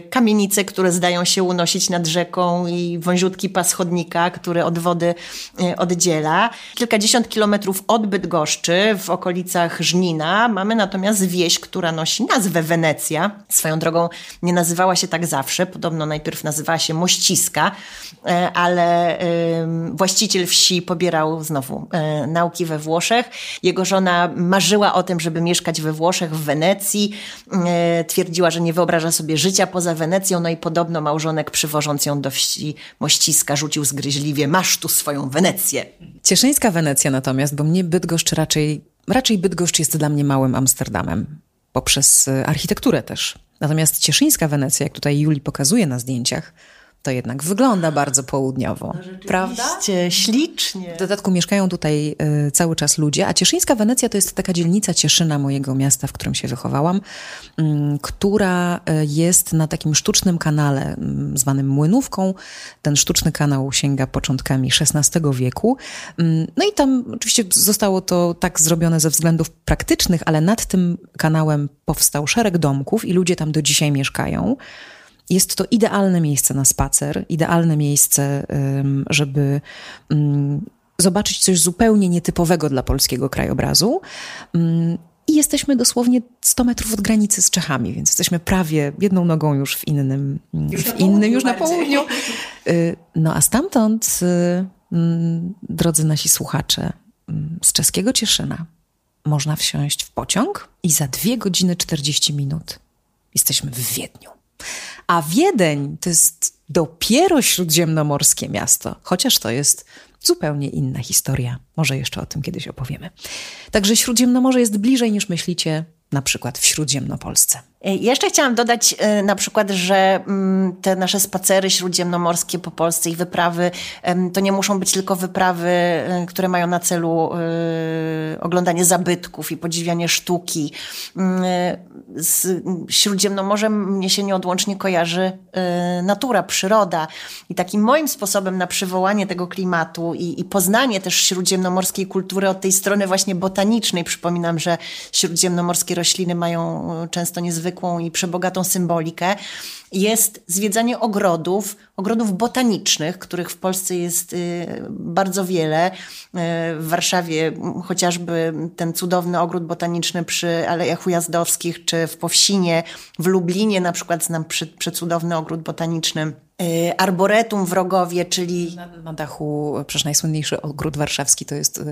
Kamienice, 0.10 0.66
które 0.66 0.92
zdają 0.92 1.26
się 1.26 1.44
unosić 1.44 1.87
nad 1.90 2.08
rzeką 2.08 2.68
i 2.68 3.00
wąziutki 3.00 3.50
pas 3.50 3.74
chodnika, 3.74 4.30
który 4.30 4.66
od 4.66 4.80
wody 4.80 5.16
e, 5.62 5.76
oddziela. 5.76 6.50
Kilkadziesiąt 6.76 7.30
kilometrów 7.30 7.84
od 7.88 8.08
Bydgoszczy, 8.08 8.96
w 8.98 9.10
okolicach 9.10 9.82
Żnina, 9.82 10.48
mamy 10.48 10.76
natomiast 10.76 11.26
wieś, 11.26 11.60
która 11.60 11.92
nosi 11.92 12.26
nazwę 12.26 12.64
Wenecja. 12.64 13.32
Swoją 13.50 13.80
drogą 13.80 14.10
nie 14.42 14.54
nazywała 14.54 14.96
się 14.96 15.08
tak 15.08 15.26
zawsze, 15.26 15.66
podobno 15.66 16.06
najpierw 16.06 16.44
nazywała 16.44 16.80
się 16.80 16.94
Mościska, 16.94 17.72
e, 18.26 18.52
ale 18.54 19.18
właściciel 19.92 20.48
wsi 20.48 20.82
pobierał 20.82 21.44
znowu 21.44 21.88
e, 21.92 22.28
nauki 22.28 22.66
we 22.66 22.80
Włoszech. 22.80 23.30
Jego 23.64 23.86
żona 23.86 24.30
marzyła 24.36 24.94
o 24.94 25.04
tym, 25.04 25.20
żeby 25.20 25.42
mieszkać 25.42 25.82
we 25.82 25.94
Włoszech, 25.94 26.36
w 26.36 26.44
Wenecji. 26.44 27.12
Twierdziła, 28.08 28.52
że 28.52 28.62
nie 28.62 28.74
wyobraża 28.74 29.12
sobie 29.12 29.38
życia 29.38 29.68
poza 29.68 29.96
Wenecją, 29.96 30.40
no 30.40 30.50
i 30.50 30.58
podobno 30.58 31.02
małżonek 31.02 31.52
przywożąc 31.78 32.06
ją 32.06 32.22
do 32.22 32.32
wsi 32.32 32.76
Mościska 33.00 33.56
rzucił 33.56 33.86
zgryźliwie, 33.86 34.48
masz 34.48 34.78
tu 34.78 34.88
swoją 34.88 35.30
Wenecję. 35.30 35.86
Cieszyńska 36.24 36.72
Wenecja 36.72 37.12
natomiast, 37.12 37.56
bo 37.56 37.64
mnie 37.64 37.84
Bydgoszcz 37.84 38.34
raczej, 38.34 38.82
raczej 39.08 39.38
Bydgoszcz 39.38 39.80
jest 39.80 39.98
dla 39.98 40.10
mnie 40.10 40.24
małym 40.24 40.56
Amsterdamem, 40.56 41.40
poprzez 41.72 42.28
e, 42.28 42.46
architekturę 42.46 43.04
też. 43.04 43.40
Natomiast 43.60 44.00
Cieszyńska 44.00 44.48
Wenecja, 44.48 44.84
jak 44.84 44.94
tutaj 44.94 45.20
Juli 45.20 45.42
pokazuje 45.42 45.88
na 45.88 46.00
zdjęciach, 46.00 46.54
to 47.08 47.12
jednak 47.12 47.44
wygląda 47.44 47.92
bardzo 47.92 48.24
południowo. 48.24 48.94
No 48.96 49.28
prawda? 49.28 49.64
ślicznie. 50.10 50.96
W 50.96 51.00
dodatku 51.00 51.32
mieszkają 51.32 51.70
tutaj 51.70 52.16
y, 52.48 52.52
cały 52.52 52.76
czas 52.76 52.98
ludzie, 52.98 53.28
a 53.28 53.34
Cieszyńska 53.34 53.76
Wenecja 53.76 54.10
to 54.10 54.18
jest 54.18 54.36
taka 54.36 54.54
dzielnica 54.54 54.94
Cieszyna 54.94 55.40
mojego 55.40 55.76
miasta, 55.76 56.08
w 56.08 56.12
którym 56.12 56.36
się 56.36 56.48
wychowałam, 56.48 57.02
y, 57.60 57.64
która 58.02 58.80
jest 59.08 59.54
na 59.54 59.68
takim 59.68 59.96
sztucznym 59.96 60.38
kanale 60.38 60.96
y, 61.34 61.38
zwanym 61.38 61.68
Młynówką. 61.68 62.34
Ten 62.82 62.96
sztuczny 62.96 63.32
kanał 63.32 63.72
sięga 63.72 64.08
początkami 64.08 64.70
XVI 64.82 65.22
wieku. 65.34 65.78
Y, 66.20 66.48
no 66.58 66.66
i 66.70 66.74
tam 66.74 67.06
oczywiście 67.14 67.44
zostało 67.50 68.02
to 68.02 68.34
tak 68.34 68.60
zrobione 68.60 69.00
ze 69.00 69.10
względów 69.10 69.50
praktycznych, 69.50 70.22
ale 70.26 70.42
nad 70.42 70.66
tym 70.66 70.98
kanałem 71.18 71.70
powstał 71.86 72.28
szereg 72.28 72.58
domków 72.58 73.06
i 73.06 73.14
ludzie 73.14 73.36
tam 73.36 73.52
do 73.52 73.62
dzisiaj 73.62 73.92
mieszkają. 73.92 74.56
Jest 75.30 75.56
to 75.56 75.66
idealne 75.72 76.22
miejsce 76.22 76.54
na 76.54 76.66
spacer, 76.66 77.26
idealne 77.30 77.78
miejsce, 77.78 78.46
żeby 79.10 79.62
zobaczyć 80.98 81.40
coś 81.40 81.60
zupełnie 81.60 82.10
nietypowego 82.10 82.70
dla 82.70 82.84
polskiego 82.84 83.30
krajobrazu. 83.30 84.02
I 85.28 85.36
jesteśmy 85.36 85.76
dosłownie 85.76 86.22
100 86.42 86.64
metrów 86.64 86.94
od 86.94 87.02
granicy 87.02 87.42
z 87.42 87.50
Czechami, 87.50 87.94
więc 87.94 88.10
jesteśmy 88.10 88.40
prawie 88.40 88.92
jedną 89.02 89.26
nogą 89.26 89.54
już 89.54 89.76
w 89.76 89.88
innym, 89.88 90.40
już 90.54 90.84
w 90.84 91.00
innym, 91.00 91.32
już 91.32 91.44
na 91.44 91.54
południu. 91.54 92.02
Y, 92.68 92.96
no 93.16 93.36
a 93.36 93.42
stamtąd, 93.42 94.20
y, 94.22 94.96
drodzy 95.70 96.06
nasi 96.06 96.30
słuchacze, 96.30 96.94
z 97.64 97.74
czeskiego 97.74 98.14
Cieszyna 98.14 98.66
można 99.26 99.56
wsiąść 99.56 100.04
w 100.04 100.12
pociąg 100.12 100.70
i 100.84 100.92
za 100.92 101.08
2 101.08 101.38
godziny 101.38 101.76
40 101.76 102.34
minut 102.34 102.80
jesteśmy 103.34 103.72
w 103.72 103.94
Wiedniu. 103.94 104.30
A 105.08 105.22
Wiedeń 105.22 105.98
to 105.98 106.10
jest 106.10 106.58
dopiero 106.70 107.42
śródziemnomorskie 107.42 108.50
miasto, 108.50 108.96
chociaż 109.04 109.40
to 109.40 109.50
jest 109.50 109.86
zupełnie 110.22 110.70
inna 110.70 111.00
historia. 111.00 111.60
Może 111.78 111.98
jeszcze 111.98 112.22
o 112.22 112.26
tym 112.26 112.42
kiedyś 112.42 112.68
opowiemy. 112.68 113.10
Także 113.72 113.96
Śródziemnomorze 113.96 114.60
jest 114.60 114.78
bliżej 114.78 115.12
niż 115.12 115.30
myślicie, 115.30 115.86
na 116.12 116.22
przykład 116.22 116.58
w 116.58 116.66
Śródziemnopolsce. 116.66 117.60
E, 117.88 117.96
jeszcze 117.96 118.30
chciałam 118.30 118.56
dodać 118.56 118.96
e, 118.98 119.24
na 119.24 119.36
przykład, 119.36 119.72
że 119.72 120.20
mm, 120.28 120.76
te 120.82 120.96
nasze 120.96 121.20
spacery 121.20 121.70
śródziemnomorskie 121.70 122.60
po 122.60 122.72
Polsce 122.72 123.10
i 123.10 123.16
wyprawy 123.16 123.72
to 124.34 124.40
nie 124.40 124.52
muszą 124.52 124.80
być 124.80 124.92
tylko 124.92 125.16
wyprawy, 125.16 125.70
e, 125.70 126.26
które 126.28 126.48
mają 126.48 126.68
na 126.68 126.80
celu 126.80 127.30
oglądanie 128.42 128.86
zabytków 128.86 129.52
i 129.52 129.58
podziwianie 129.58 130.08
sztuki. 130.08 130.72
Mm, 131.18 131.44
z 132.16 132.64
Śródziemnomorzem 132.90 133.96
mnie 133.96 134.10
się 134.10 134.24
nieodłącznie 134.24 134.76
kojarzy 134.76 135.32
natura, 136.04 136.44
przyroda. 136.44 137.08
I 137.50 137.56
takim 137.56 137.82
moim 137.82 138.08
sposobem 138.08 138.58
na 138.58 138.68
przywołanie 138.68 139.28
tego 139.28 139.48
klimatu 139.48 140.14
i, 140.14 140.42
i 140.42 140.44
poznanie 140.44 141.02
też 141.02 141.16
śródziemnomorskiej 141.16 142.08
kultury 142.08 142.50
od 142.50 142.62
tej 142.62 142.72
strony 142.72 143.08
właśnie 143.08 143.36
botanicznej. 143.36 144.04
Przypominam, 144.04 144.60
że 144.60 144.78
śródziemnomorskie 145.12 145.96
rośliny 145.96 146.36
mają 146.36 146.90
często 147.12 147.40
niezwykle 147.42 147.77
niezwykłą 147.78 148.00
i 148.00 148.12
przebogatą 148.12 148.64
symbolikę, 148.64 149.36
jest 149.92 150.44
zwiedzanie 150.48 151.00
ogrodów, 151.00 151.76
ogrodów 151.98 152.38
botanicznych, 152.38 153.20
których 153.20 153.50
w 153.50 153.58
Polsce 153.58 153.96
jest 153.96 154.34
y, 154.34 154.68
bardzo 154.90 155.46
wiele. 155.46 155.92
Y, 155.92 155.94
w 156.80 156.88
Warszawie 156.88 157.52
chociażby 157.84 158.54
ten 158.76 158.94
cudowny 158.94 159.40
ogród 159.40 159.64
botaniczny 159.64 160.24
przy 160.24 160.70
Alejach 160.70 161.08
Ujazdowskich, 161.08 161.86
czy 161.86 162.08
w 162.08 162.18
Powsinie, 162.18 162.84
w 163.20 163.28
Lublinie 163.28 163.82
na 163.82 163.92
przykład 163.92 164.24
znam 164.24 164.46
przecudowny 164.78 165.38
ogród 165.38 165.62
botaniczny. 165.62 166.34
Y, 166.62 166.98
arboretum 166.98 167.66
w 167.66 167.74
Rogowie, 167.74 168.26
czyli... 168.26 168.76
Na, 168.76 168.88
na, 168.88 169.14
dachu, 169.14 169.76
przecież 169.88 170.06
najsłynniejszy 170.06 170.62
ogród 170.62 170.98
warszawski 170.98 171.46
to 171.46 171.56
jest 171.56 171.84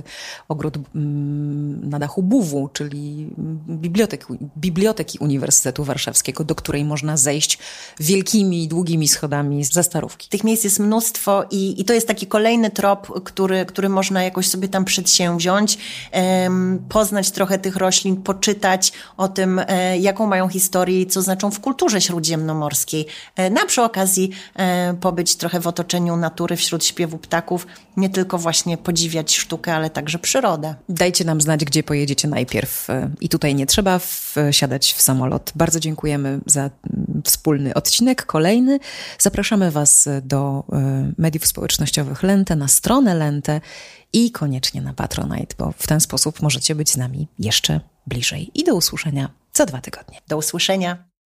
ogród 0.47 0.77
mm, 0.95 1.89
na 1.89 1.99
dachu 1.99 2.23
Buwu, 2.23 2.69
czyli 2.73 3.29
biblioteki, 3.69 4.25
biblioteki 4.57 5.19
Uniwersytetu 5.19 5.83
Warszawskiego, 5.83 6.43
do 6.43 6.55
której 6.55 6.85
można 6.85 7.17
zejść 7.17 7.59
wielkimi, 7.99 8.67
długimi 8.67 9.07
schodami 9.07 9.63
ze 9.63 9.83
Tych 10.29 10.43
miejsc 10.43 10.63
jest 10.63 10.79
mnóstwo 10.79 11.45
i, 11.51 11.81
i 11.81 11.85
to 11.85 11.93
jest 11.93 12.07
taki 12.07 12.27
kolejny 12.27 12.69
trop, 12.71 13.23
który, 13.23 13.65
który 13.65 13.89
można 13.89 14.23
jakoś 14.23 14.47
sobie 14.47 14.67
tam 14.67 14.85
przedsięwziąć, 14.85 15.77
um, 16.13 16.85
poznać 16.89 17.31
trochę 17.31 17.59
tych 17.59 17.75
roślin, 17.75 18.23
poczytać 18.23 18.91
o 19.17 19.27
tym, 19.27 19.61
e, 19.67 19.97
jaką 19.97 20.27
mają 20.27 20.47
historię 20.47 21.01
i 21.01 21.07
co 21.07 21.21
znaczą 21.21 21.51
w 21.51 21.59
kulturze 21.59 22.01
śródziemnomorskiej. 22.01 23.05
E, 23.35 23.49
na 23.49 23.65
przy 23.65 23.81
okazji 23.81 24.31
E, 24.55 24.93
pobyć 24.93 25.35
trochę 25.35 25.59
w 25.59 25.67
otoczeniu 25.67 26.17
natury, 26.17 26.55
wśród 26.55 26.85
śpiewu 26.85 27.17
ptaków, 27.17 27.67
nie 27.97 28.09
tylko 28.09 28.37
właśnie 28.37 28.77
podziwiać 28.77 29.35
sztukę, 29.35 29.75
ale 29.75 29.89
także 29.89 30.19
przyrodę. 30.19 30.75
Dajcie 30.89 31.25
nam 31.25 31.41
znać, 31.41 31.65
gdzie 31.65 31.83
pojedziecie 31.83 32.27
najpierw. 32.27 32.89
E, 32.89 33.09
I 33.21 33.29
tutaj 33.29 33.55
nie 33.55 33.65
trzeba 33.65 33.99
wsiadać 33.99 34.93
w 34.93 35.01
samolot. 35.01 35.51
Bardzo 35.55 35.79
dziękujemy 35.79 36.39
za 36.45 36.69
wspólny 37.23 37.73
odcinek, 37.73 38.25
kolejny. 38.25 38.79
Zapraszamy 39.19 39.71
Was 39.71 39.84
do 40.21 40.63
e, 40.71 41.11
mediów 41.17 41.47
społecznościowych 41.47 42.23
Lente, 42.23 42.55
na 42.55 42.67
stronę 42.67 43.15
Lente 43.15 43.61
i 44.13 44.31
koniecznie 44.31 44.81
na 44.81 44.93
Patronite, 44.93 45.55
bo 45.57 45.73
w 45.77 45.87
ten 45.87 45.99
sposób 45.99 46.41
możecie 46.41 46.75
być 46.75 46.91
z 46.91 46.97
nami 46.97 47.27
jeszcze 47.39 47.79
bliżej. 48.07 48.51
I 48.53 48.63
do 48.63 48.75
usłyszenia 48.75 49.29
za 49.53 49.65
dwa 49.65 49.81
tygodnie. 49.81 50.21
Do 50.27 50.37
usłyszenia. 50.37 51.14